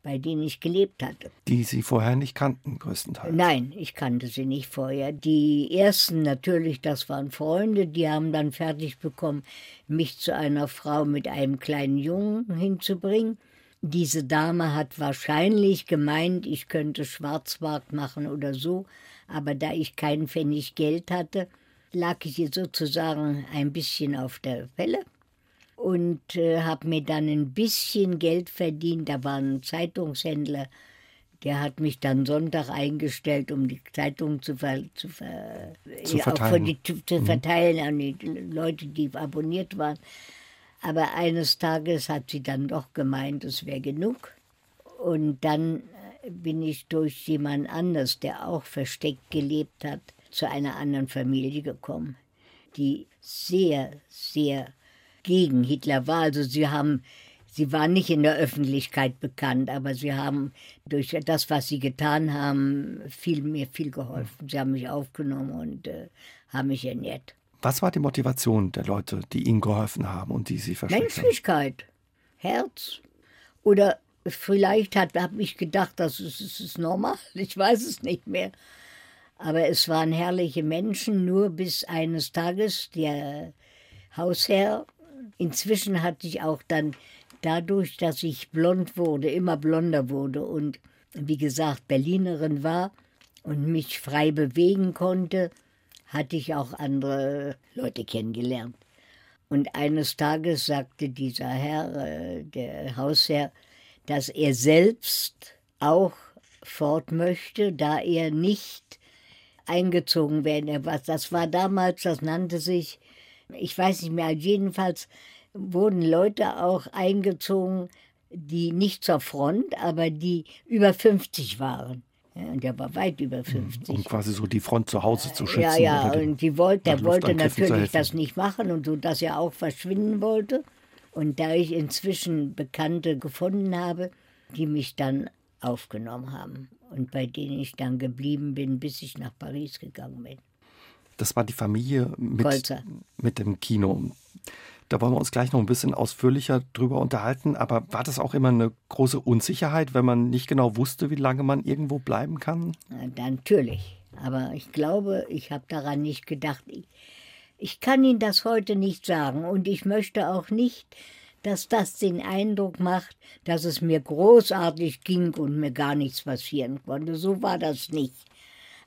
[0.02, 1.30] bei denen ich gelebt hatte.
[1.48, 3.34] Die Sie vorher nicht kannten, größtenteils?
[3.34, 5.12] Nein, ich kannte sie nicht vorher.
[5.12, 9.42] Die ersten natürlich, das waren Freunde, die haben dann fertig bekommen,
[9.86, 13.38] mich zu einer Frau mit einem kleinen Jungen hinzubringen.
[13.80, 18.86] Diese Dame hat wahrscheinlich gemeint, ich könnte Schwarzmarkt machen oder so,
[19.28, 21.46] aber da ich keinen Pfennig Geld hatte,
[21.92, 25.04] lag ich ihr sozusagen ein bisschen auf der Pelle
[25.78, 29.08] und äh, habe mir dann ein bisschen Geld verdient.
[29.08, 30.68] Da war ein Zeitungshändler,
[31.44, 36.64] der hat mich dann Sonntag eingestellt, um die Zeitung zu, ver, zu, ver, zu verteilen,
[36.64, 37.26] die, zu, mhm.
[37.26, 38.16] verteilen an die
[38.50, 39.98] Leute, die abonniert waren.
[40.82, 44.32] Aber eines Tages hat sie dann doch gemeint, es wäre genug.
[44.98, 45.84] Und dann
[46.22, 51.62] äh, bin ich durch jemand anders, der auch versteckt gelebt hat, zu einer anderen Familie
[51.62, 52.16] gekommen,
[52.76, 54.72] die sehr, sehr
[55.28, 56.22] gegen Hitler war.
[56.22, 57.02] Also sie haben,
[57.46, 60.52] sie war nicht in der Öffentlichkeit bekannt, aber sie haben
[60.86, 64.48] durch das, was sie getan haben, viel mir viel geholfen.
[64.48, 66.08] Sie haben mich aufgenommen und äh,
[66.48, 67.34] haben mich ernährt.
[67.60, 71.84] Was war die Motivation der Leute, die Ihnen geholfen haben und die Sie versteckt Menschlichkeit,
[72.38, 73.02] Herz.
[73.62, 77.16] Oder vielleicht habe ich gedacht, das ist, das ist normal.
[77.34, 78.52] Ich weiß es nicht mehr.
[79.36, 83.52] Aber es waren herrliche Menschen, nur bis eines Tages der
[84.16, 84.86] Hausherr
[85.38, 86.94] Inzwischen hatte ich auch dann
[87.42, 90.80] dadurch, dass ich blond wurde, immer blonder wurde und
[91.12, 92.92] wie gesagt Berlinerin war
[93.42, 95.50] und mich frei bewegen konnte,
[96.06, 98.76] hatte ich auch andere Leute kennengelernt.
[99.48, 103.52] Und eines Tages sagte dieser Herr, äh, der Hausherr,
[104.06, 106.12] dass er selbst auch
[106.62, 108.98] fort möchte, da er nicht
[109.66, 110.82] eingezogen werden.
[111.06, 112.98] Das war damals, das nannte sich
[113.54, 115.08] ich weiß nicht mehr, jedenfalls
[115.54, 117.88] wurden Leute auch eingezogen,
[118.30, 122.02] die nicht zur Front, aber die über 50 waren.
[122.34, 123.88] Ja, und der war weit über 50.
[123.88, 125.62] Um quasi so die Front zu Hause zu schützen.
[125.62, 129.40] Ja, ja, und die wollte, der wollte natürlich das nicht machen und so, dass er
[129.40, 130.62] auch verschwinden wollte.
[131.10, 134.10] Und da ich inzwischen Bekannte gefunden habe,
[134.56, 135.30] die mich dann
[135.60, 140.38] aufgenommen haben und bei denen ich dann geblieben bin, bis ich nach Paris gegangen bin.
[141.18, 142.74] Das war die Familie mit,
[143.20, 144.10] mit dem Kino.
[144.88, 147.56] Da wollen wir uns gleich noch ein bisschen ausführlicher drüber unterhalten.
[147.56, 151.42] Aber war das auch immer eine große Unsicherheit, wenn man nicht genau wusste, wie lange
[151.42, 152.72] man irgendwo bleiben kann?
[152.88, 154.00] Na, natürlich.
[154.24, 156.64] Aber ich glaube, ich habe daran nicht gedacht.
[156.66, 156.88] Ich,
[157.58, 159.44] ich kann Ihnen das heute nicht sagen.
[159.44, 160.86] Und ich möchte auch nicht,
[161.42, 166.80] dass das den Eindruck macht, dass es mir großartig ging und mir gar nichts passieren
[166.84, 167.16] konnte.
[167.16, 168.14] So war das nicht.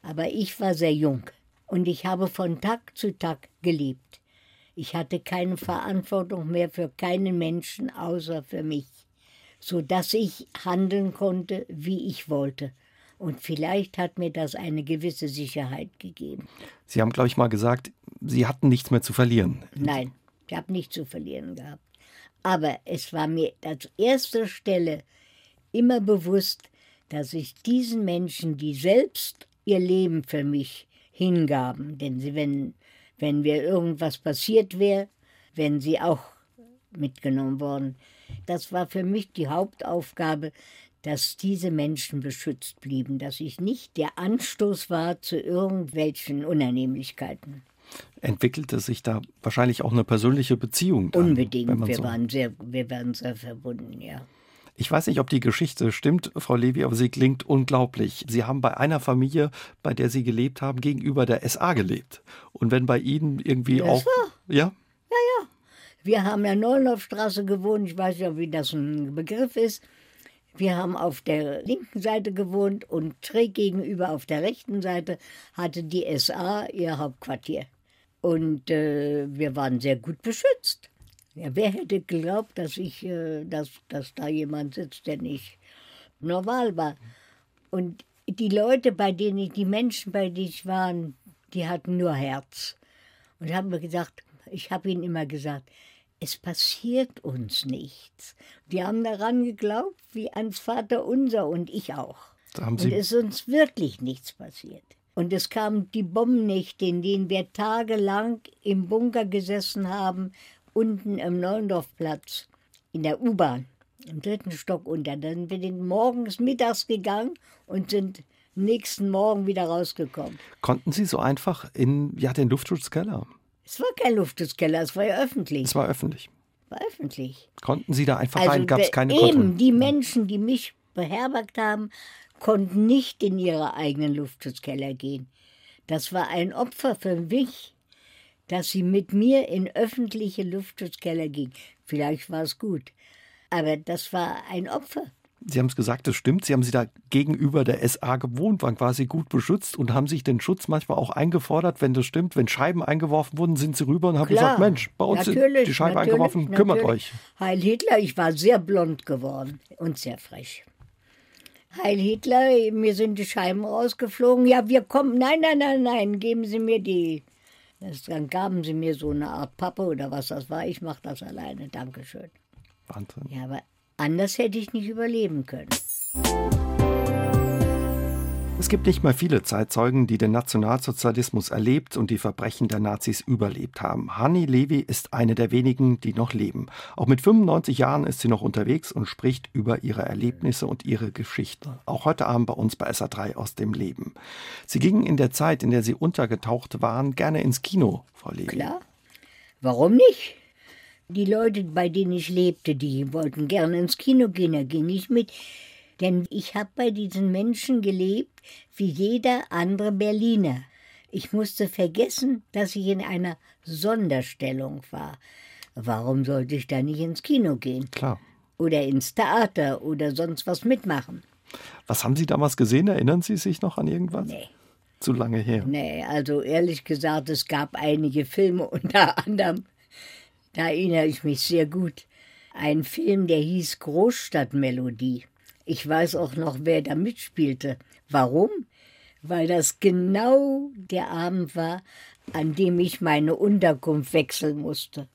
[0.02, 1.24] Aber ich war sehr jung
[1.72, 4.20] und ich habe von Tag zu Tag gelebt.
[4.76, 8.88] Ich hatte keine Verantwortung mehr für keinen Menschen außer für mich,
[9.58, 12.74] so dass ich handeln konnte, wie ich wollte.
[13.18, 16.50] Und vielleicht hat mir das eine gewisse Sicherheit gegeben.
[16.88, 19.64] Sie haben, glaube ich, mal gesagt, Sie hatten nichts mehr zu verlieren.
[19.74, 20.12] Nein,
[20.48, 21.82] ich habe nichts zu verlieren gehabt.
[22.44, 25.04] Aber es war mir als erster Stelle
[25.72, 26.70] immer bewusst,
[27.08, 30.88] dass ich diesen Menschen, die selbst ihr Leben für mich
[31.22, 32.00] hingaben.
[32.00, 32.74] Denn sie, wenn,
[33.20, 35.08] wenn mir irgendwas passiert wäre,
[35.54, 36.24] wären sie auch
[36.98, 37.96] mitgenommen worden.
[38.48, 40.52] Das war für mich die Hauptaufgabe,
[41.04, 47.62] dass diese Menschen beschützt blieben, dass ich nicht der Anstoß war zu irgendwelchen Unannehmlichkeiten.
[48.22, 51.12] Entwickelte sich da wahrscheinlich auch eine persönliche Beziehung?
[51.12, 51.88] Dann, Unbedingt.
[51.88, 54.26] Wir, so waren sehr, wir waren sehr verbunden, ja.
[54.76, 58.26] Ich weiß nicht, ob die Geschichte stimmt, Frau Levy, aber sie klingt unglaublich.
[58.28, 59.52] Sie haben bei einer Familie,
[59.84, 62.24] bei der Sie gelebt haben, gegenüber der SA gelebt.
[62.54, 64.06] Und wenn bei Ihnen irgendwie das auch.
[64.06, 64.32] War.
[64.48, 64.72] Ja?
[65.10, 65.48] Ja, ja.
[66.04, 67.88] Wir haben ja Neuenlaufstraße gewohnt.
[67.88, 69.84] Ich weiß ja, wie das ein Begriff ist.
[70.56, 75.18] Wir haben auf der linken Seite gewohnt und schräg gegenüber auf der rechten Seite
[75.54, 77.66] hatte die SA ihr Hauptquartier.
[78.20, 80.90] Und äh, wir waren sehr gut beschützt.
[81.36, 85.58] Ja, wer hätte geglaubt, dass ich, äh, dass, dass da jemand sitzt, der nicht
[86.20, 86.96] normal war?
[87.70, 90.94] Und die Leute, bei denen ich, die Menschen, bei denen ich war,
[91.54, 92.76] die hatten nur Herz.
[93.39, 95.70] Und haben mir gesagt, ich habe ihnen immer gesagt,
[96.20, 98.36] es passiert uns nichts.
[98.67, 102.17] Die haben daran geglaubt, wie ans Vater unser und ich auch.
[102.86, 104.84] und es ist uns wirklich nichts passiert.
[105.13, 110.32] Und es kamen die Bombennächte, in denen wir tagelang im Bunker gesessen haben
[110.74, 112.48] unten am Neuendorfplatz
[112.92, 113.66] in der U-Bahn,
[114.08, 115.16] im dritten Stock unter.
[115.18, 117.34] Dann sind wir morgens, mittags gegangen
[117.66, 118.24] und sind
[118.56, 120.40] nächsten Morgen wieder rausgekommen.
[120.62, 123.28] Konnten Sie so einfach in ja, den Luftschutzkeller?
[123.66, 125.64] Es war kein Luftschutzkeller, es war ja öffentlich.
[125.64, 126.30] Es war öffentlich.
[126.70, 127.50] War öffentlich.
[127.62, 128.68] Konnten Sie da einfach also rein?
[128.68, 129.56] Gab es keine Eben, Kontrolle?
[129.56, 131.90] die Menschen, die mich beherbergt haben,
[132.40, 135.28] konnten nicht in ihre eigenen Luftschutzkeller gehen.
[135.88, 137.74] Das war ein Opfer für mich
[138.52, 141.52] dass sie mit mir in öffentliche Luftschutzkeller ging.
[141.86, 142.92] Vielleicht war es gut,
[143.50, 145.04] aber das war ein Opfer.
[145.44, 146.46] Sie haben es gesagt, das stimmt.
[146.46, 150.24] Sie haben sie da gegenüber der SA gewohnt, waren quasi gut beschützt und haben sich
[150.24, 152.36] den Schutz manchmal auch eingefordert, wenn das stimmt.
[152.36, 155.40] Wenn Scheiben eingeworfen wurden, sind sie rüber und haben Klar, gesagt, Mensch, bei uns sind
[155.66, 157.12] die Scheiben eingeworfen, kümmert euch.
[157.40, 160.64] Heil Hitler, ich war sehr blond geworden und sehr frech.
[161.82, 164.46] Heil Hitler, mir sind die Scheiben rausgeflogen.
[164.46, 165.18] Ja, wir kommen.
[165.18, 167.24] Nein, nein, nein, nein, geben Sie mir die
[167.82, 170.65] das, dann gaben sie mir so eine Art Pappe oder was das war.
[170.65, 171.67] Ich mache das alleine.
[171.67, 172.30] Dankeschön.
[172.88, 173.24] Wahnsinn.
[173.30, 173.62] Ja, aber
[173.98, 175.70] anders hätte ich nicht überleben können.
[178.62, 183.19] Es gibt nicht mehr viele Zeitzeugen, die den Nationalsozialismus erlebt und die Verbrechen der Nazis
[183.19, 184.19] überlebt haben.
[184.19, 186.67] Hanni Levi ist eine der wenigen, die noch leben.
[186.95, 191.12] Auch mit 95 Jahren ist sie noch unterwegs und spricht über ihre Erlebnisse und ihre
[191.12, 191.80] Geschichte.
[191.88, 194.13] Auch heute Abend bei uns bei SA3 aus dem Leben.
[194.67, 198.45] Sie gingen in der Zeit, in der Sie untergetaucht waren, gerne ins Kino, Frau Levi.
[198.45, 198.80] Klar.
[199.62, 200.36] Warum nicht?
[201.10, 205.10] Die Leute, bei denen ich lebte, die wollten gerne ins Kino gehen, da ging ich
[205.10, 205.32] mit.
[206.02, 208.42] Denn ich habe bei diesen Menschen gelebt
[208.76, 210.64] wie jeder andere Berliner.
[211.12, 215.18] Ich musste vergessen, dass ich in einer Sonderstellung war.
[215.76, 217.90] Warum sollte ich da nicht ins Kino gehen?
[217.92, 218.20] Klar.
[218.58, 221.24] Oder ins Theater oder sonst was mitmachen.
[221.88, 222.88] Was haben Sie damals gesehen?
[222.88, 224.28] Erinnern Sie sich noch an irgendwas?
[224.28, 224.48] Nee.
[225.00, 225.66] Zu lange her.
[225.66, 229.66] Nee, also ehrlich gesagt, es gab einige Filme, unter anderem,
[230.54, 232.06] da erinnere ich mich sehr gut,
[232.54, 235.24] ein Film, der hieß Großstadtmelodie.
[235.65, 237.78] Ich weiß auch noch, wer da mitspielte.
[238.10, 238.50] Warum?
[239.21, 241.84] Weil das genau der Abend war,
[242.34, 245.08] an dem ich meine Unterkunft wechseln musste.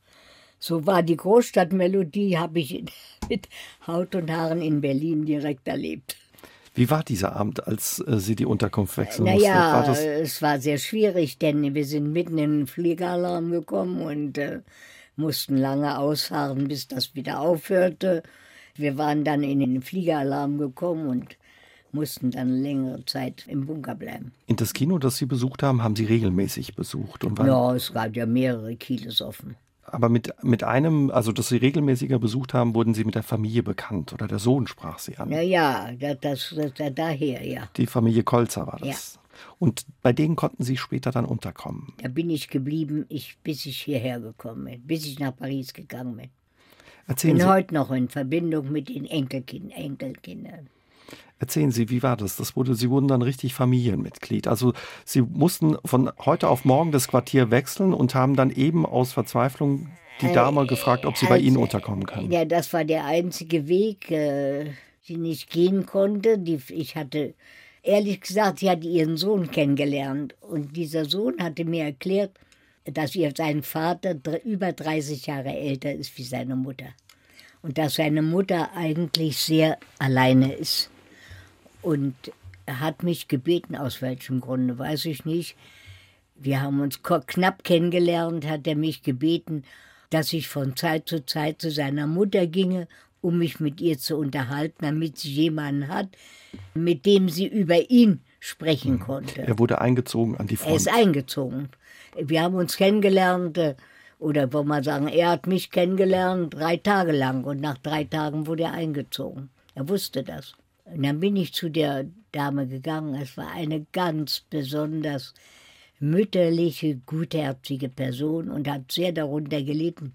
[0.59, 2.85] So war die Großstadtmelodie, habe ich
[3.29, 3.49] mit
[3.87, 6.17] Haut und Haaren in Berlin direkt erlebt.
[6.75, 9.73] Wie war dieser Abend, als äh, Sie die Unterkunft wechseln naja, mussten?
[9.73, 14.37] War das es war sehr schwierig, denn wir sind mitten in den Fliegeralarm gekommen und
[14.37, 14.61] äh,
[15.17, 18.23] mussten lange ausharren, bis das wieder aufhörte.
[18.79, 21.37] Wir waren dann in den Fliegeralarm gekommen und
[21.93, 24.33] mussten dann längere Zeit im Bunker bleiben.
[24.47, 27.25] In das Kino, das Sie besucht haben, haben Sie regelmäßig besucht?
[27.25, 29.57] Und ja, es gab ja mehrere Kinos offen.
[29.89, 33.63] Aber mit, mit einem, also das Sie regelmäßiger besucht haben, wurden Sie mit der Familie
[33.63, 35.31] bekannt oder der Sohn sprach Sie an?
[35.31, 37.69] Ja, ja, das, das, das daher, ja.
[37.77, 39.15] Die Familie Kolzer war das.
[39.15, 39.21] Ja.
[39.59, 41.93] Und bei denen konnten Sie später dann unterkommen?
[42.03, 46.17] Da bin ich geblieben, ich, bis ich hierher gekommen bin, bis ich nach Paris gegangen
[46.17, 46.31] bin.
[47.09, 50.69] Erzählen bin Sie, heute noch in Verbindung mit den Enkelkind, Enkelkindern.
[51.39, 52.37] erzählen Sie, wie war das?
[52.37, 54.49] Das wurde, Sie wurden dann richtig Familienmitglied.
[54.49, 54.73] Also
[55.05, 59.89] Sie mussten von heute auf morgen das Quartier wechseln und haben dann eben aus Verzweiflung
[60.21, 62.31] die Dame gefragt, ob sie bei Ihnen unterkommen kann.
[62.33, 64.71] Ja, das war der einzige Weg, äh,
[65.09, 66.39] den ich gehen konnte.
[66.39, 67.35] Die, ich hatte,
[67.83, 70.35] ehrlich gesagt, sie hatte ihren Sohn kennengelernt.
[70.41, 72.31] Und dieser Sohn hatte mir erklärt,
[72.93, 76.87] dass ihr sein Vater über 30 Jahre älter ist wie seine Mutter.
[77.63, 80.91] Und dass seine Mutter eigentlich sehr alleine ist.
[81.83, 82.15] Und
[82.65, 85.57] er hat mich gebeten, aus welchem Grunde, weiß ich nicht.
[86.35, 89.65] Wir haben uns knapp kennengelernt, hat er mich gebeten,
[90.11, 92.89] dass ich von Zeit zu Zeit zu seiner Mutter ginge,
[93.21, 96.09] um mich mit ihr zu unterhalten, damit sie jemanden hat,
[96.75, 99.01] mit dem sie über ihn sprechen mhm.
[99.01, 99.43] konnte.
[99.43, 100.71] Er wurde eingezogen an die Front.
[100.71, 101.71] Er ist eingezogen.
[102.19, 103.75] Wir haben uns kennengelernt, äh,
[104.19, 108.47] oder wollen wir sagen, er hat mich kennengelernt drei Tage lang und nach drei Tagen
[108.47, 109.51] wurde er eingezogen.
[109.75, 110.55] Er wusste das.
[110.85, 113.15] Und dann bin ich zu der Dame gegangen.
[113.15, 115.35] Es war eine ganz besonders
[115.99, 120.15] mütterliche, gutherzige Person und hat sehr darunter gelitten,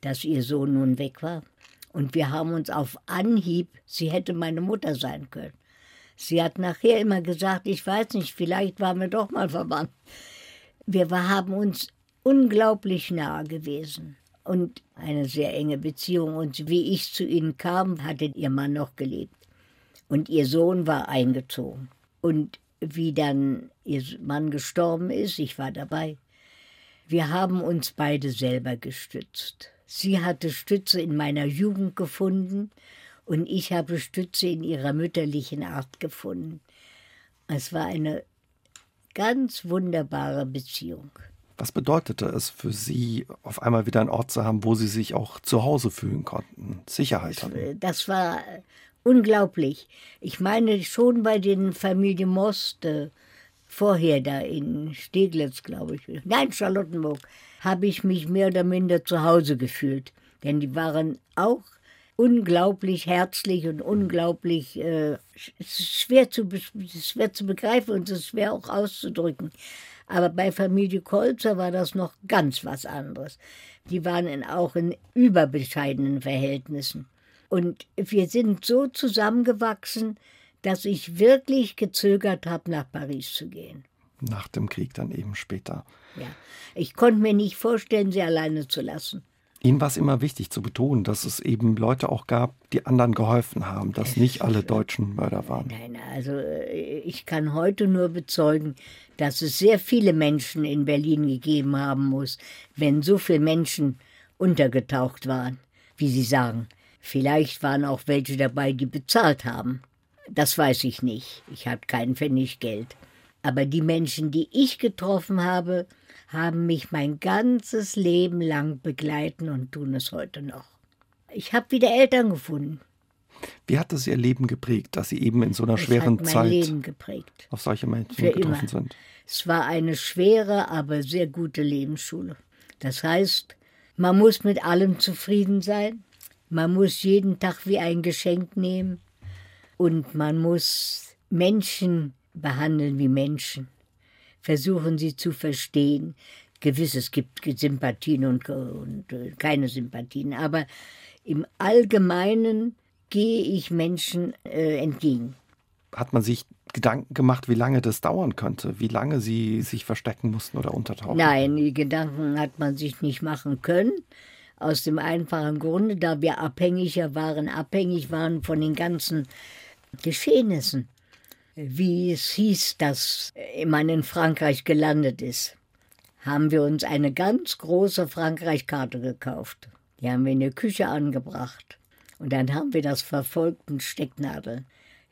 [0.00, 1.42] dass ihr Sohn nun weg war.
[1.92, 5.52] Und wir haben uns auf Anhieb, sie hätte meine Mutter sein können.
[6.16, 9.90] Sie hat nachher immer gesagt, ich weiß nicht, vielleicht waren wir doch mal verwandt.
[10.92, 11.86] Wir haben uns
[12.24, 16.34] unglaublich nahe gewesen und eine sehr enge Beziehung.
[16.34, 19.36] Und wie ich zu ihnen kam, hatte ihr Mann noch gelebt.
[20.08, 21.90] Und ihr Sohn war eingezogen.
[22.20, 26.16] Und wie dann ihr Mann gestorben ist, ich war dabei,
[27.06, 29.70] wir haben uns beide selber gestützt.
[29.86, 32.72] Sie hatte Stütze in meiner Jugend gefunden
[33.26, 36.58] und ich habe Stütze in ihrer mütterlichen Art gefunden.
[37.46, 38.24] Es war eine
[39.14, 41.10] ganz wunderbare Beziehung.
[41.58, 45.14] Was bedeutete es für Sie, auf einmal wieder einen Ort zu haben, wo Sie sich
[45.14, 47.78] auch zu Hause fühlen konnten, Sicherheit hatten?
[47.78, 48.38] Das war
[49.02, 49.86] unglaublich.
[50.20, 53.10] Ich meine, schon bei den Familie Most, äh,
[53.66, 57.18] vorher da in Steglitz, glaube ich, nein, Charlottenburg,
[57.60, 60.12] habe ich mich mehr oder minder zu Hause gefühlt.
[60.42, 61.62] Denn die waren auch
[62.16, 65.18] unglaublich herzlich und unglaublich äh,
[65.60, 66.48] schwer, zu,
[66.88, 69.50] schwer zu begreifen und es ist schwer auch auszudrücken.
[70.06, 73.38] Aber bei Familie Kolzer war das noch ganz was anderes.
[73.88, 77.06] Die waren in, auch in überbescheidenen Verhältnissen.
[77.48, 80.18] Und wir sind so zusammengewachsen,
[80.62, 83.84] dass ich wirklich gezögert habe, nach Paris zu gehen.
[84.20, 85.84] Nach dem Krieg dann eben später.
[86.16, 86.26] Ja,
[86.74, 89.22] ich konnte mir nicht vorstellen, sie alleine zu lassen.
[89.62, 93.12] Ihnen war es immer wichtig zu betonen, dass es eben Leute auch gab, die anderen
[93.12, 95.68] geholfen haben, dass nicht alle Deutschen Mörder waren.
[95.68, 98.74] Nein, also äh, ich kann heute nur bezeugen,
[99.18, 102.38] dass es sehr viele Menschen in Berlin gegeben haben muss,
[102.74, 103.98] wenn so viele Menschen
[104.38, 105.58] untergetaucht waren,
[105.98, 106.66] wie Sie sagen.
[106.98, 109.82] Vielleicht waren auch welche dabei, die bezahlt haben.
[110.30, 111.42] Das weiß ich nicht.
[111.52, 112.96] Ich hatte keinen Pfennig Geld.
[113.42, 115.86] Aber die Menschen, die ich getroffen habe,
[116.32, 120.64] haben mich mein ganzes Leben lang begleiten und tun es heute noch.
[121.32, 122.80] Ich habe wieder Eltern gefunden.
[123.66, 126.24] Wie hat das Ihr Leben geprägt, dass Sie eben in so einer es schweren hat
[126.24, 127.48] mein Zeit Leben geprägt.
[127.50, 128.68] auf solche Menschen Für getroffen immer.
[128.68, 128.96] sind?
[129.26, 132.36] Es war eine schwere, aber sehr gute Lebensschule.
[132.80, 133.56] Das heißt,
[133.96, 136.04] man muss mit allem zufrieden sein,
[136.48, 139.00] man muss jeden Tag wie ein Geschenk nehmen
[139.76, 143.68] und man muss Menschen behandeln wie Menschen
[144.40, 146.14] versuchen sie zu verstehen.
[146.60, 150.66] Gewiss, es gibt Sympathien und, und äh, keine Sympathien, aber
[151.24, 152.74] im Allgemeinen
[153.08, 155.34] gehe ich Menschen äh, entgegen.
[155.94, 160.30] Hat man sich Gedanken gemacht, wie lange das dauern könnte, wie lange sie sich verstecken
[160.30, 161.16] mussten oder untertauchen?
[161.16, 163.92] Nein, die Gedanken hat man sich nicht machen können.
[164.56, 169.26] Aus dem einfachen Grunde, da wir abhängiger waren, abhängig waren von den ganzen
[170.02, 170.88] Geschehnissen
[171.68, 173.32] wie es hieß, dass
[173.66, 175.56] man in Frankreich gelandet ist,
[176.20, 179.68] haben wir uns eine ganz große Frankreich-Karte gekauft.
[180.00, 181.78] Die haben wir in der Küche angebracht.
[182.18, 183.82] Und dann haben wir das verfolgt mit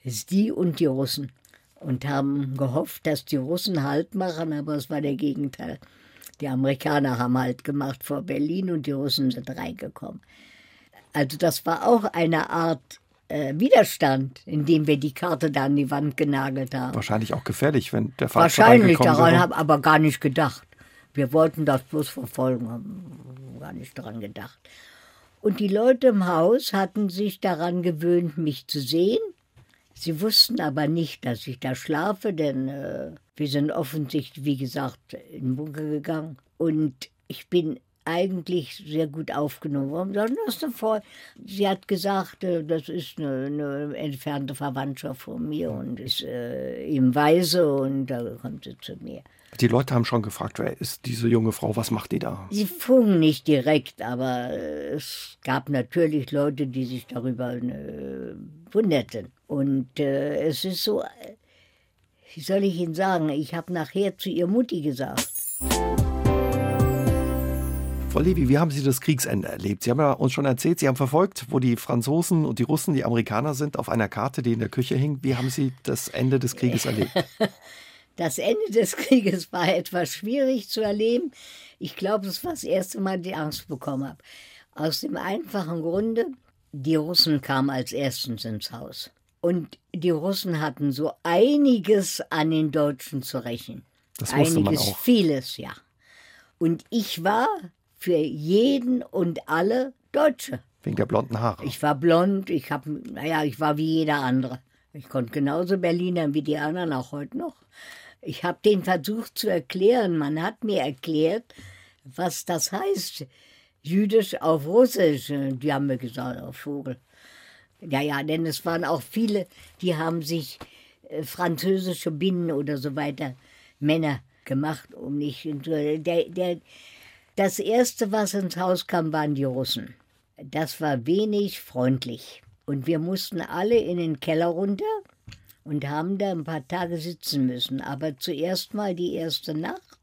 [0.05, 1.33] ist die und die Russen.
[1.75, 5.79] Und haben gehofft, dass die Russen Halt machen, aber es war der Gegenteil.
[6.41, 10.23] Die Amerikaner haben Halt gemacht vor Berlin und die Russen sind reingekommen.
[11.13, 15.91] Also das war auch eine Art äh, Widerstand, indem wir die Karte da an die
[15.91, 16.95] Wand genagelt haben.
[16.95, 20.67] Wahrscheinlich auch gefährlich, wenn der Fahrt Wahrscheinlich, daran habe aber gar nicht gedacht.
[21.15, 24.59] Wir wollten das bloß verfolgen, haben gar nicht daran gedacht.
[25.41, 29.19] Und die Leute im Haus hatten sich daran gewöhnt, mich zu sehen.
[29.95, 35.15] Sie wussten aber nicht, dass ich da schlafe, denn äh, wir sind offensichtlich, wie gesagt,
[35.33, 36.39] in den Bunker gegangen.
[36.57, 40.15] Und ich bin eigentlich sehr gut aufgenommen worden.
[40.15, 41.03] Das ist eine Vor
[41.45, 46.85] Sie hat gesagt, äh, das ist eine, eine, entfernte Verwandtschaft von mir und ist äh,
[46.87, 49.23] im Weise und da kommt sie zu mir.
[49.61, 52.47] Die Leute haben schon gefragt, wer ist diese junge Frau, was macht die da?
[52.51, 58.35] Sie fuhren nicht direkt, aber es gab natürlich Leute, die sich darüber äh,
[58.71, 59.33] wunderten.
[59.47, 61.03] Und äh, es ist so,
[62.35, 65.33] wie soll ich Ihnen sagen, ich habe nachher zu ihr Mutti gesagt,
[68.19, 69.85] Frau Levy, wie haben Sie das Kriegsende erlebt?
[69.85, 72.93] Sie haben ja uns schon erzählt, Sie haben verfolgt, wo die Franzosen und die Russen,
[72.93, 75.21] die Amerikaner sind, auf einer Karte, die in der Küche hing.
[75.23, 77.13] Wie haben Sie das Ende des Krieges erlebt?
[78.17, 81.31] Das Ende des Krieges war etwas schwierig zu erleben.
[81.79, 84.19] Ich glaube, es war das erste Mal, die Angst bekommen habe.
[84.75, 86.27] Aus dem einfachen Grunde,
[86.73, 89.13] die Russen kamen als erstens ins Haus.
[89.41, 93.85] Und die Russen hatten so einiges an den Deutschen zu rächen.
[94.17, 94.99] Das wusste einiges, man auch.
[94.99, 95.71] vieles, ja.
[96.59, 97.47] Und ich war
[97.99, 100.61] für jeden und alle Deutsche.
[100.83, 101.65] Wegen der blonden Haare.
[101.65, 104.61] Ich war blond, ich habe, naja, ich war wie jeder andere.
[104.93, 107.57] Ich konnte genauso Berliner wie die anderen, auch heute noch.
[108.21, 110.17] Ich habe den versucht zu erklären.
[110.17, 111.55] Man hat mir erklärt,
[112.05, 113.27] was das heißt.
[113.83, 115.27] Jüdisch auf Russisch.
[115.29, 116.99] Die haben mir gesagt, auf Vogel.
[117.81, 119.47] Ja, ja, denn es waren auch viele,
[119.81, 120.59] die haben sich
[121.09, 123.37] äh, französische Binnen oder so weiter,
[123.79, 125.47] Männer gemacht, um nicht.
[125.65, 126.61] Der, der,
[127.39, 129.95] das erste, was ins Haus kam, waren die Russen.
[130.37, 132.43] Das war wenig freundlich.
[132.67, 134.85] Und wir mussten alle in den Keller runter
[135.63, 137.81] und haben da ein paar Tage sitzen müssen.
[137.81, 139.99] Aber zuerst mal die erste Nacht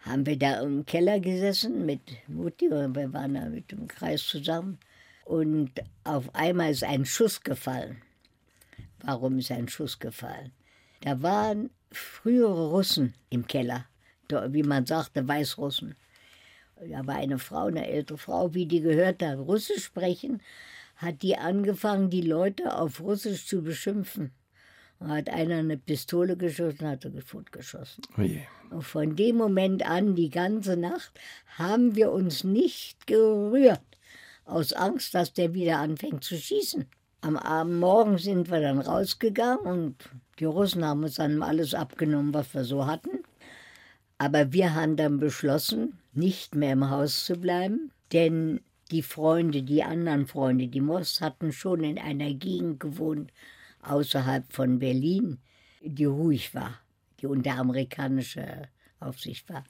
[0.00, 4.24] haben wir da im Keller gesessen mit Mutti, und wir waren da mit dem Kreis
[4.24, 4.78] zusammen.
[5.26, 5.72] Und
[6.04, 8.00] auf einmal ist ein Schuss gefallen.
[9.02, 10.52] Warum ist ein Schuss gefallen?
[11.02, 13.84] Da waren frühere Russen im Keller,
[14.48, 15.94] wie man sagte, Weißrussen.
[16.80, 20.40] Da war eine Frau, eine ältere Frau, wie die gehört hat, Russisch sprechen,
[20.96, 24.32] hat die angefangen, die Leute auf Russisch zu beschimpfen.
[25.00, 27.12] Da hat einer eine Pistole geschossen, hat er
[27.52, 28.02] geschossen.
[28.16, 28.42] Oje.
[28.70, 31.12] Und von dem Moment an, die ganze Nacht,
[31.56, 33.80] haben wir uns nicht gerührt,
[34.44, 36.86] aus Angst, dass der wieder anfängt zu schießen.
[37.20, 39.96] Am Abend morgen sind wir dann rausgegangen und
[40.38, 43.17] die Russen haben uns dann alles abgenommen, was wir so hatten.
[44.18, 48.60] Aber wir haben dann beschlossen, nicht mehr im Haus zu bleiben, denn
[48.90, 53.32] die Freunde, die anderen Freunde, die Moss hatten schon in einer Gegend gewohnt,
[53.82, 55.38] außerhalb von Berlin,
[55.82, 56.80] die ruhig war,
[57.20, 59.64] die unter amerikanischer Aufsicht war.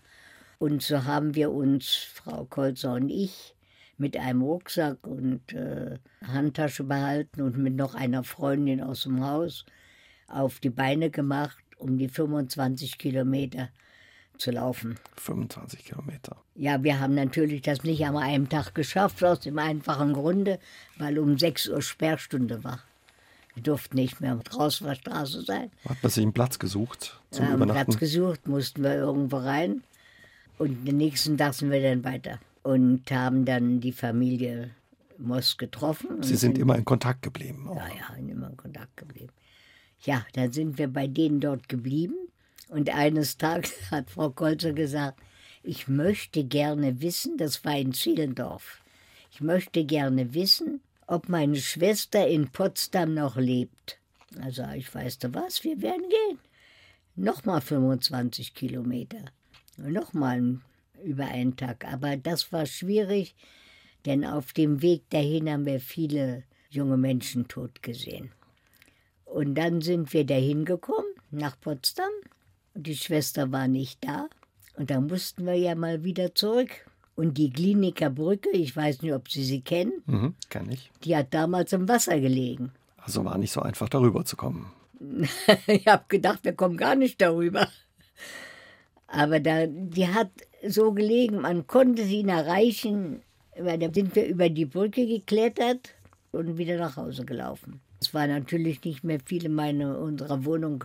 [0.59, 3.55] Und so haben wir uns, Frau Kolzer und ich,
[3.99, 9.67] mit einem Rucksack und äh, Handtasche behalten und mit noch einer Freundin aus dem Haus
[10.29, 13.69] auf die Beine gemacht, um die 25 Kilometer
[14.39, 14.99] zu laufen.
[15.17, 16.37] 25 Kilometer.
[16.55, 20.59] Ja, wir haben natürlich das nicht an einem Tag geschafft, aus dem einfachen Grunde,
[20.99, 22.81] weil um 6 Uhr Sperrstunde war.
[23.55, 25.71] Wir durften nicht mehr draußen auf der Straße sein.
[25.89, 27.85] Hat man sich einen Platz gesucht zum Wir haben Übernachten?
[27.87, 29.83] Platz gesucht, mussten wir irgendwo rein.
[30.59, 34.71] Und den nächsten Tag sind wir dann weiter und haben dann die Familie
[35.19, 36.23] Moss getroffen.
[36.23, 37.69] Sie sind immer in Kontakt geblieben.
[37.69, 37.77] Auch.
[37.77, 39.33] ja, ja, immer in Kontakt geblieben.
[40.03, 42.15] Ja, dann sind wir bei denen dort geblieben.
[42.69, 45.21] Und eines Tages hat Frau Kolzer gesagt,
[45.63, 48.81] ich möchte gerne wissen, das war in Zielendorf,
[49.31, 53.99] ich möchte gerne wissen, ob meine Schwester in Potsdam noch lebt.
[54.43, 56.39] Also ich weiß du was, wir werden gehen.
[57.17, 59.25] Nochmal 25 Kilometer.
[59.77, 60.61] Nochmal
[61.03, 61.85] über einen Tag.
[61.85, 63.35] Aber das war schwierig,
[64.07, 68.31] denn auf dem Weg dahin haben wir viele junge Menschen tot gesehen.
[69.25, 72.11] Und dann sind wir dahin gekommen, nach Potsdam.
[72.81, 74.29] Die Schwester war nicht da.
[74.77, 76.71] Und da mussten wir ja mal wieder zurück.
[77.17, 80.93] Und die Kliniker Brücke, ich weiß nicht, ob Sie sie kennen, Mhm, kann ich.
[81.03, 82.71] die hat damals im Wasser gelegen.
[82.99, 84.71] Also war nicht so einfach darüber zu kommen.
[85.67, 87.69] ich habe gedacht, wir kommen gar nicht darüber.
[89.09, 90.31] Aber da, die hat
[90.67, 93.23] so gelegen, man konnte sie ihn erreichen.
[93.57, 95.95] Da sind wir über die Brücke geklettert
[96.31, 97.81] und wieder nach Hause gelaufen.
[98.01, 100.85] Es war natürlich nicht mehr viel in meine, unserer Wohnung,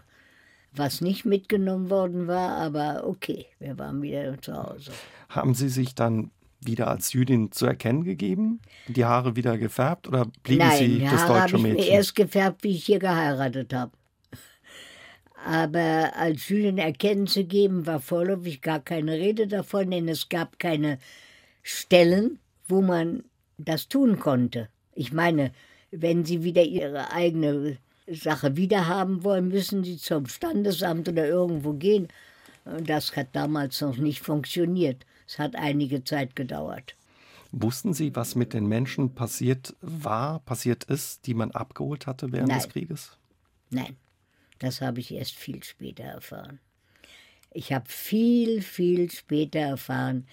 [0.76, 4.91] was nicht mitgenommen worden war, aber okay, wir waren wieder zu Hause.
[5.30, 8.61] Haben Sie sich dann wieder als Jüdin zu erkennen gegeben?
[8.88, 11.93] Die Haare wieder gefärbt oder blieben Nein, Sie das Haare deutsche ich mir Mädchen?
[11.93, 13.91] erst gefärbt, wie ich hier geheiratet habe.
[15.45, 20.57] Aber als Jüdin erkennen zu geben, war vorläufig gar keine Rede davon, denn es gab
[20.57, 20.99] keine
[21.61, 23.24] Stellen, wo man
[23.57, 24.69] das tun konnte.
[24.95, 25.51] Ich meine,
[25.91, 27.78] wenn Sie wieder Ihre eigene
[28.08, 32.08] Sache wiederhaben wollen, müssen Sie zum Standesamt oder irgendwo gehen.
[32.86, 35.06] Das hat damals noch nicht funktioniert.
[35.28, 36.95] Es hat einige Zeit gedauert.
[37.51, 42.49] Wussten Sie, was mit den Menschen passiert war, passiert ist, die man abgeholt hatte während
[42.49, 42.60] Nein.
[42.60, 43.18] des Krieges?
[43.70, 43.95] Nein,
[44.60, 46.60] das habe ich erst viel später erfahren.
[47.51, 50.26] Ich habe viel, viel später erfahren,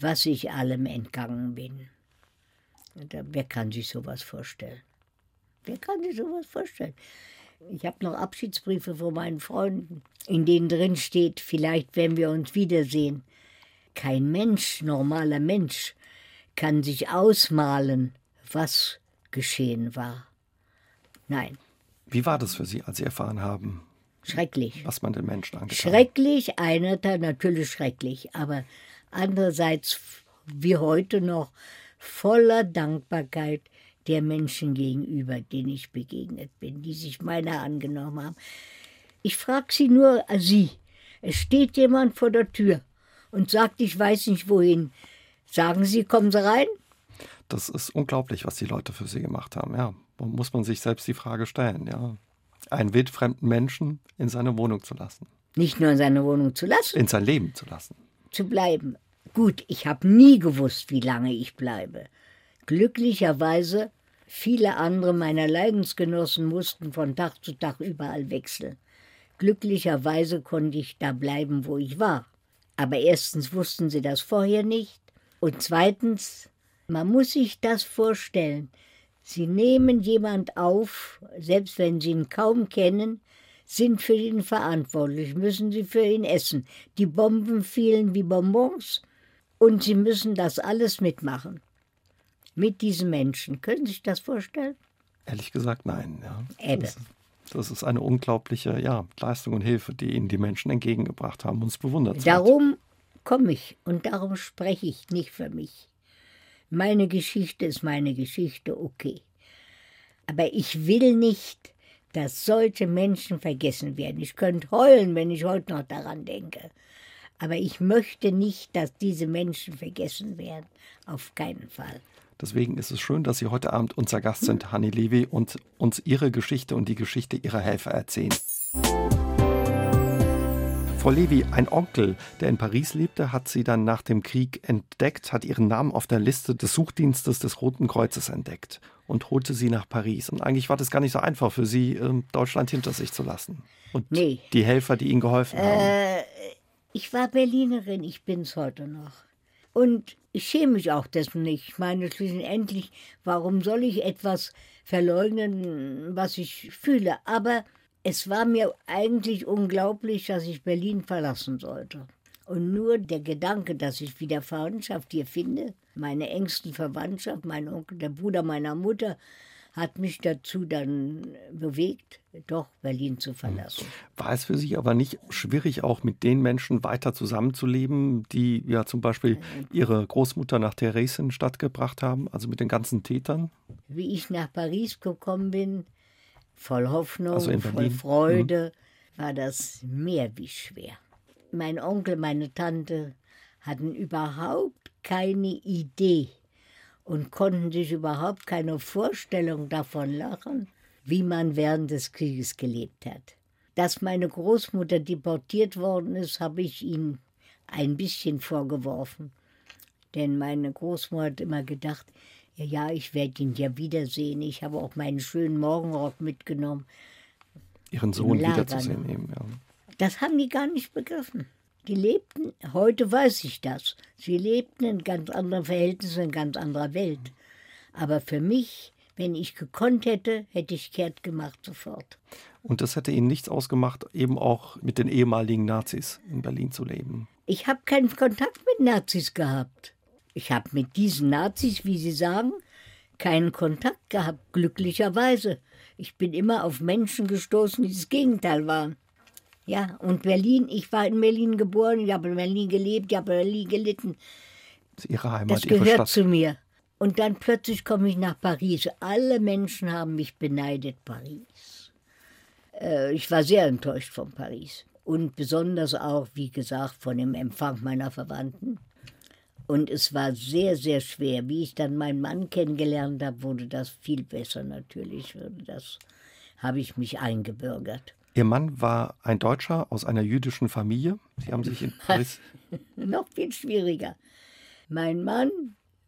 [0.00, 1.88] was ich allem entgangen bin.
[2.94, 4.80] Da- Wer kann sich sowas vorstellen?
[5.68, 6.94] Wer kann sich sowas vorstellen?
[7.70, 12.54] Ich habe noch Abschiedsbriefe von meinen Freunden, in denen drin steht, vielleicht werden wir uns
[12.54, 13.22] wiedersehen.
[13.94, 15.94] Kein Mensch, normaler Mensch,
[16.56, 18.14] kann sich ausmalen,
[18.50, 18.98] was
[19.30, 20.26] geschehen war.
[21.26, 21.58] Nein,
[22.06, 23.82] Wie war das für Sie, als Sie erfahren haben,
[24.22, 24.82] schrecklich.
[24.86, 25.92] was man den Menschen angetan?
[25.92, 28.64] Schrecklich, einerseits natürlich schrecklich, aber
[29.10, 30.00] andererseits
[30.46, 31.50] wie heute noch
[31.98, 33.60] voller Dankbarkeit
[34.08, 38.36] der Menschen gegenüber, denen ich begegnet bin, die sich meiner angenommen haben.
[39.22, 40.70] Ich frage Sie nur, äh, Sie,
[41.20, 42.80] es steht jemand vor der Tür
[43.30, 44.92] und sagt, ich weiß nicht wohin.
[45.46, 46.66] Sagen Sie, kommen Sie rein?
[47.48, 49.74] Das ist unglaublich, was die Leute für Sie gemacht haben.
[49.74, 51.86] Ja, muss man sich selbst die Frage stellen.
[51.86, 52.16] Ja,
[52.70, 55.26] einen wildfremden Menschen in seine Wohnung zu lassen.
[55.56, 56.98] Nicht nur in seine Wohnung zu lassen.
[56.98, 57.96] In sein Leben zu lassen.
[58.30, 58.96] Zu bleiben.
[59.34, 62.04] Gut, ich habe nie gewusst, wie lange ich bleibe.
[62.66, 63.90] Glücklicherweise,
[64.28, 68.76] viele andere meiner Leidensgenossen mussten von Tag zu Tag überall wechseln.
[69.38, 72.26] Glücklicherweise konnte ich da bleiben, wo ich war.
[72.76, 75.00] Aber erstens wussten sie das vorher nicht
[75.40, 76.50] und zweitens,
[76.88, 78.70] man muss sich das vorstellen.
[79.22, 83.20] Sie nehmen jemand auf, selbst wenn sie ihn kaum kennen,
[83.64, 86.66] sind für ihn verantwortlich, müssen sie für ihn essen.
[86.96, 89.02] Die Bomben fielen wie Bonbons
[89.58, 91.60] und sie müssen das alles mitmachen.
[92.58, 93.60] Mit diesen Menschen.
[93.60, 94.74] Können Sie sich das vorstellen?
[95.26, 96.24] Ehrlich gesagt, nein.
[96.58, 96.76] Ja.
[96.76, 96.96] Das,
[97.52, 101.78] das ist eine unglaubliche ja, Leistung und Hilfe, die Ihnen die Menschen entgegengebracht haben, uns
[101.78, 102.26] bewundert.
[102.26, 102.76] Darum
[103.22, 105.88] komme ich und darum spreche ich nicht für mich.
[106.68, 109.22] Meine Geschichte ist meine Geschichte, okay.
[110.26, 111.72] Aber ich will nicht,
[112.12, 114.20] dass solche Menschen vergessen werden.
[114.20, 116.70] Ich könnte heulen, wenn ich heute noch daran denke.
[117.38, 120.66] Aber ich möchte nicht, dass diese Menschen vergessen werden.
[121.06, 122.00] Auf keinen Fall.
[122.40, 126.00] Deswegen ist es schön, dass Sie heute Abend unser Gast sind, Hanni Levi, und uns
[126.04, 128.32] Ihre Geschichte und die Geschichte Ihrer Helfer erzählen.
[130.98, 135.32] Frau Levi, ein Onkel, der in Paris lebte, hat sie dann nach dem Krieg entdeckt,
[135.32, 139.70] hat ihren Namen auf der Liste des Suchdienstes des Roten Kreuzes entdeckt und holte sie
[139.70, 140.28] nach Paris.
[140.28, 143.22] Und eigentlich war das gar nicht so einfach für sie, ähm, Deutschland hinter sich zu
[143.22, 143.62] lassen.
[143.92, 144.40] Und nee.
[144.52, 145.80] die Helfer, die ihnen geholfen haben.
[145.80, 146.22] Äh,
[146.92, 149.27] ich war Berlinerin, ich bin es heute noch.
[149.78, 151.68] Und ich schäme mich auch dessen nicht.
[151.68, 152.90] Ich meine, endlich,
[153.22, 154.52] warum soll ich etwas
[154.82, 157.18] verleugnen, was ich fühle?
[157.24, 157.64] Aber
[158.02, 162.08] es war mir eigentlich unglaublich, dass ich Berlin verlassen sollte.
[162.46, 167.98] Und nur der Gedanke, dass ich wieder Verwandtschaft hier finde, meine engsten Verwandtschaft, mein Onkel,
[167.98, 169.16] der Bruder meiner Mutter,
[169.78, 173.86] hat mich dazu dann bewegt, doch Berlin zu verlassen.
[174.16, 178.84] War es für Sie aber nicht schwierig, auch mit den Menschen weiter zusammenzuleben, die ja
[178.84, 179.38] zum Beispiel
[179.72, 183.50] Ihre Großmutter nach Theresienstadt gebracht haben, also mit den ganzen Tätern?
[183.86, 185.86] Wie ich nach Paris gekommen bin,
[186.54, 188.72] voll Hoffnung, also voll Freude,
[189.16, 189.22] mhm.
[189.22, 190.94] war das mehr wie schwer.
[191.52, 193.14] Mein Onkel, meine Tante
[193.60, 196.28] hatten überhaupt keine Idee
[197.08, 200.68] und konnten sich überhaupt keine Vorstellung davon machen,
[201.04, 203.34] wie man während des Krieges gelebt hat.
[203.74, 207.18] Dass meine Großmutter deportiert worden ist, habe ich ihnen
[207.66, 209.30] ein bisschen vorgeworfen.
[210.14, 212.06] Denn meine Großmutter hat immer gedacht,
[212.56, 214.42] ja, ja, ich werde ihn ja wiedersehen.
[214.42, 216.84] Ich habe auch meinen schönen Morgenrock mitgenommen.
[217.90, 219.46] Ihren Sohn wiederzusehen eben, ja.
[219.96, 221.46] Das haben die gar nicht begriffen.
[221.88, 226.92] Die lebten, heute weiß ich das, sie lebten in ganz anderen Verhältnissen, in ganz anderer
[226.92, 227.32] Welt.
[227.94, 232.18] Aber für mich, wenn ich gekonnt hätte, hätte ich kehrt gemacht sofort.
[232.62, 236.84] Und das hätte Ihnen nichts ausgemacht, eben auch mit den ehemaligen Nazis in Berlin zu
[236.84, 237.26] leben?
[237.46, 239.94] Ich habe keinen Kontakt mit Nazis gehabt.
[240.34, 242.52] Ich habe mit diesen Nazis, wie Sie sagen,
[243.16, 245.58] keinen Kontakt gehabt, glücklicherweise.
[245.96, 248.96] Ich bin immer auf Menschen gestoßen, die das Gegenteil waren.
[249.68, 253.34] Ja, und Berlin, ich war in Berlin geboren, ich habe in Berlin gelebt, ich habe
[253.34, 254.16] in Berlin gelitten.
[254.96, 256.08] Das ist Ihre Heimat, Das gehört Stadt.
[256.08, 256.56] zu mir.
[256.96, 258.88] Und dann plötzlich komme ich nach Paris.
[258.98, 261.92] Alle Menschen haben mich beneidet, Paris.
[262.80, 264.86] Äh, ich war sehr enttäuscht von Paris.
[265.04, 268.78] Und besonders auch, wie gesagt, von dem Empfang meiner Verwandten.
[269.66, 271.46] Und es war sehr, sehr schwer.
[271.46, 275.36] Wie ich dann meinen Mann kennengelernt habe, wurde das viel besser natürlich.
[275.66, 275.98] Das
[276.56, 278.14] habe ich mich eingebürgert.
[278.38, 281.18] Ihr Mann war ein Deutscher aus einer jüdischen Familie.
[281.38, 282.38] Sie haben sich in Paris.
[282.94, 284.14] Noch viel schwieriger.
[284.88, 285.50] Mein Mann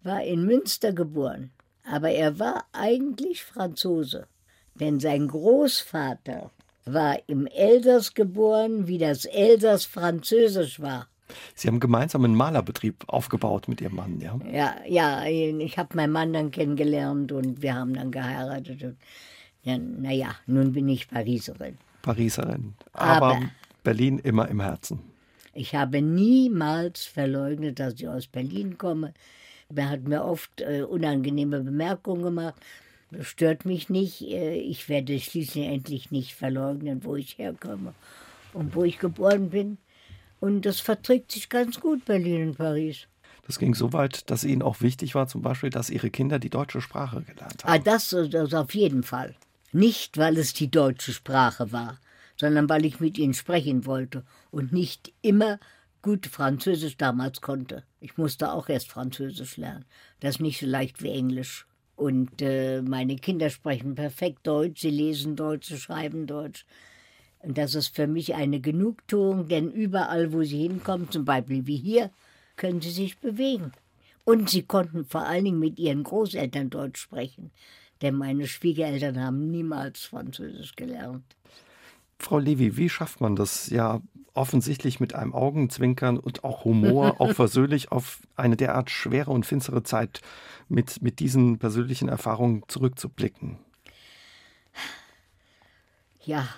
[0.04, 1.50] war in Münster geboren,
[1.82, 4.28] aber er war eigentlich Franzose.
[4.76, 6.52] Denn sein Großvater
[6.84, 11.08] war im Elsass geboren, wie das Elsass französisch war.
[11.56, 14.38] Sie haben gemeinsam einen Malerbetrieb aufgebaut mit Ihrem Mann, ja?
[14.48, 18.84] Ja, ja ich habe meinen Mann dann kennengelernt und wir haben dann geheiratet.
[18.84, 18.98] Und
[19.64, 21.76] ja, naja, nun bin ich Pariserin.
[22.03, 23.40] Pariserin, aber, aber
[23.82, 25.01] Berlin immer im Herzen.
[25.53, 29.14] Ich habe niemals verleugnet, dass ich aus Berlin komme.
[29.74, 32.55] Er hat mir oft äh, unangenehme Bemerkungen gemacht.
[33.11, 34.22] Das stört mich nicht.
[34.22, 37.94] Äh, ich werde schließlich endlich nicht verleugnen, wo ich herkomme
[38.53, 39.78] und wo ich geboren bin.
[40.40, 43.07] Und das verträgt sich ganz gut, Berlin und Paris.
[43.46, 46.51] Das ging so weit, dass Ihnen auch wichtig war, zum Beispiel, dass Ihre Kinder die
[46.51, 47.72] deutsche Sprache gelernt haben.
[47.72, 49.34] Ah, das, das auf jeden Fall.
[49.72, 51.98] Nicht, weil es die deutsche Sprache war,
[52.36, 55.60] sondern weil ich mit ihnen sprechen wollte und nicht immer
[56.02, 57.84] gut Französisch damals konnte.
[58.00, 59.84] Ich musste auch erst Französisch lernen.
[60.20, 61.66] Das ist nicht so leicht wie Englisch.
[61.96, 66.64] Und äh, meine Kinder sprechen perfekt Deutsch, sie lesen Deutsch, sie schreiben Deutsch.
[67.40, 71.76] Und das ist für mich eine Genugtuung, denn überall, wo sie hinkommen, zum Beispiel wie
[71.76, 72.10] hier,
[72.56, 73.72] können sie sich bewegen.
[74.24, 77.50] Und sie konnten vor allen Dingen mit ihren Großeltern Deutsch sprechen,
[78.03, 81.24] denn meine Schwiegereltern haben niemals Französisch gelernt.
[82.18, 84.01] Frau Levi, wie schafft man das ja
[84.34, 89.82] offensichtlich mit einem Augenzwinkern und auch Humor, auch versöhnlich auf eine derart schwere und finstere
[89.82, 90.20] Zeit
[90.68, 93.59] mit, mit diesen persönlichen Erfahrungen zurückzublicken?
[96.24, 96.48] Ja,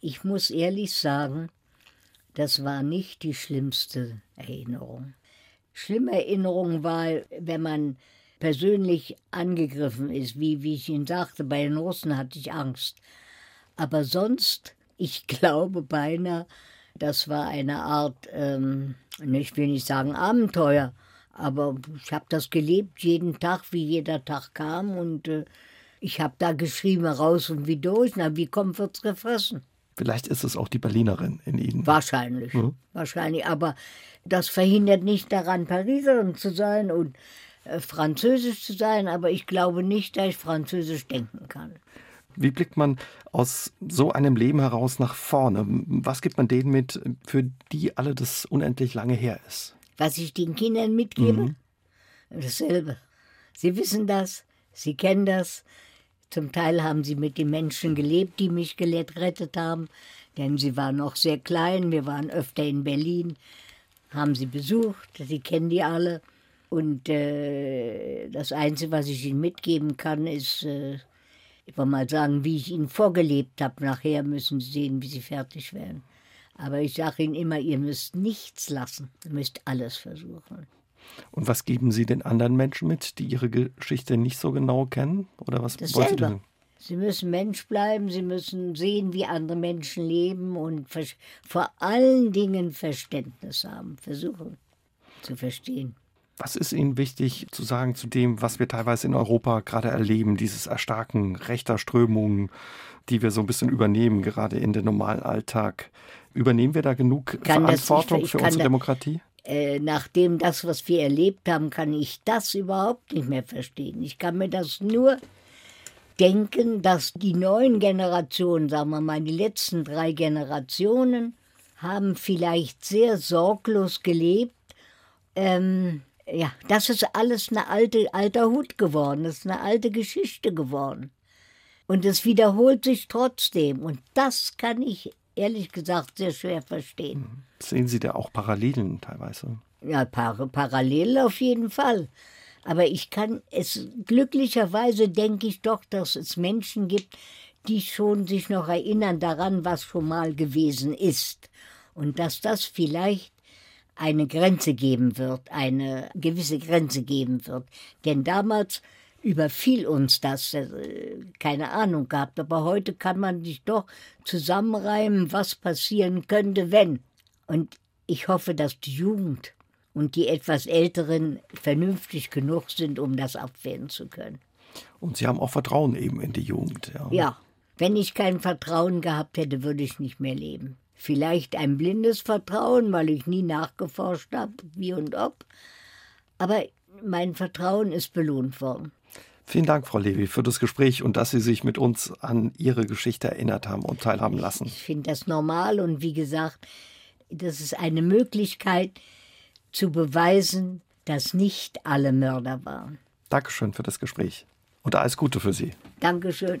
[0.00, 1.48] ich muss ehrlich sagen,
[2.34, 5.14] das war nicht die schlimmste Erinnerung.
[5.72, 7.06] Schlimme Erinnerung war,
[7.38, 7.96] wenn man
[8.44, 12.98] persönlich angegriffen ist, wie, wie ich Ihnen sagte, bei den Russen hatte ich Angst.
[13.74, 16.46] Aber sonst ich glaube beinahe,
[16.94, 20.92] das war eine Art, ähm, ich will nicht sagen Abenteuer,
[21.32, 25.46] aber ich habe das gelebt jeden Tag, wie jeder Tag kam und äh,
[26.00, 29.62] ich habe da geschrieben, raus und wie durch, na, wie kommt, wird's gefressen.
[29.96, 31.86] Vielleicht ist es auch die Berlinerin in Ihnen.
[31.86, 32.74] Wahrscheinlich, mhm.
[32.92, 33.46] wahrscheinlich.
[33.46, 33.74] Aber
[34.26, 37.16] das verhindert nicht daran, Pariserin zu sein und
[37.78, 39.08] Französisch zu sein.
[39.08, 41.72] Aber ich glaube nicht, dass ich Französisch denken kann.
[42.36, 42.98] Wie blickt man
[43.32, 45.64] aus so einem Leben heraus nach vorne?
[45.66, 49.76] Was gibt man denen mit, für die alle das unendlich lange her ist?
[49.96, 51.42] Was ich den Kindern mitgebe?
[51.42, 51.56] Mhm.
[52.30, 52.96] Dasselbe.
[53.56, 55.64] Sie wissen das, sie kennen das.
[56.30, 59.88] Zum Teil haben sie mit den Menschen gelebt, die mich gerettet haben,
[60.36, 61.92] denn sie waren noch sehr klein.
[61.92, 63.36] Wir waren öfter in Berlin,
[64.10, 66.20] haben sie besucht, sie kennen die alle.
[66.74, 70.94] Und äh, das Einzige, was ich ihnen mitgeben kann, ist, äh,
[71.66, 73.84] ich wollte mal sagen, wie ich ihnen vorgelebt habe.
[73.84, 76.02] Nachher müssen sie sehen, wie sie fertig werden.
[76.56, 79.08] Aber ich sage ihnen immer, ihr müsst nichts lassen.
[79.24, 80.66] Ihr müsst alles versuchen.
[81.30, 85.28] Und was geben Sie den anderen Menschen mit, die ihre Geschichte nicht so genau kennen?
[85.46, 86.40] Oder was wollen Sie
[86.80, 90.88] Sie müssen Mensch bleiben, sie müssen sehen, wie andere Menschen leben und
[91.46, 94.56] vor allen Dingen Verständnis haben, versuchen
[95.22, 95.94] zu verstehen.
[96.36, 100.36] Was ist Ihnen wichtig zu sagen zu dem, was wir teilweise in Europa gerade erleben,
[100.36, 102.50] dieses Erstarken rechter Strömungen,
[103.08, 105.90] die wir so ein bisschen übernehmen, gerade in den normalen Alltag?
[106.32, 109.20] Übernehmen wir da genug Verantwortung das, ich, ich für unsere da, Demokratie?
[109.44, 114.02] Äh, nachdem das, was wir erlebt haben, kann ich das überhaupt nicht mehr verstehen.
[114.02, 115.18] Ich kann mir das nur
[116.18, 121.36] denken, dass die neuen Generationen, sagen wir mal, die letzten drei Generationen,
[121.76, 124.54] haben vielleicht sehr sorglos gelebt.
[125.36, 130.54] Ähm, ja, das ist alles eine alte, alter Hut geworden, das ist eine alte Geschichte
[130.54, 131.10] geworden.
[131.86, 133.80] Und es wiederholt sich trotzdem.
[133.80, 137.20] Und das kann ich ehrlich gesagt sehr schwer verstehen.
[137.20, 137.42] Mhm.
[137.60, 139.58] Sehen Sie da auch Parallelen teilweise?
[139.82, 142.08] Ja, par parallel auf jeden Fall.
[142.64, 147.18] Aber ich kann es glücklicherweise denke ich doch, dass es Menschen gibt,
[147.68, 151.50] die schon sich noch erinnern daran, was schon mal gewesen ist.
[151.92, 153.33] Und dass das vielleicht
[153.96, 157.66] eine Grenze geben wird, eine gewisse Grenze geben wird.
[158.04, 158.82] Denn damals
[159.22, 163.86] überfiel uns das, äh, keine Ahnung gehabt, aber heute kann man sich doch
[164.24, 167.00] zusammenreimen, was passieren könnte, wenn.
[167.46, 167.76] Und
[168.06, 169.54] ich hoffe, dass die Jugend
[169.94, 174.40] und die etwas Älteren vernünftig genug sind, um das abwehren zu können.
[175.00, 176.92] Und Sie haben auch Vertrauen eben in die Jugend.
[176.94, 177.38] Ja, ja.
[177.78, 180.76] wenn ich kein Vertrauen gehabt hätte, würde ich nicht mehr leben.
[180.94, 185.44] Vielleicht ein blindes Vertrauen, weil ich nie nachgeforscht habe, wie und ob.
[186.38, 186.64] Aber
[187.02, 188.92] mein Vertrauen ist belohnt worden.
[189.46, 192.86] Vielen Dank, Frau Levi, für das Gespräch und dass Sie sich mit uns an Ihre
[192.86, 194.64] Geschichte erinnert haben und teilhaben lassen.
[194.66, 196.66] Ich finde das normal und wie gesagt,
[197.28, 198.92] das ist eine Möglichkeit
[199.70, 202.98] zu beweisen, dass nicht alle Mörder waren.
[203.28, 204.46] Dankeschön für das Gespräch
[204.82, 205.72] und alles Gute für Sie.
[206.00, 206.60] Dankeschön.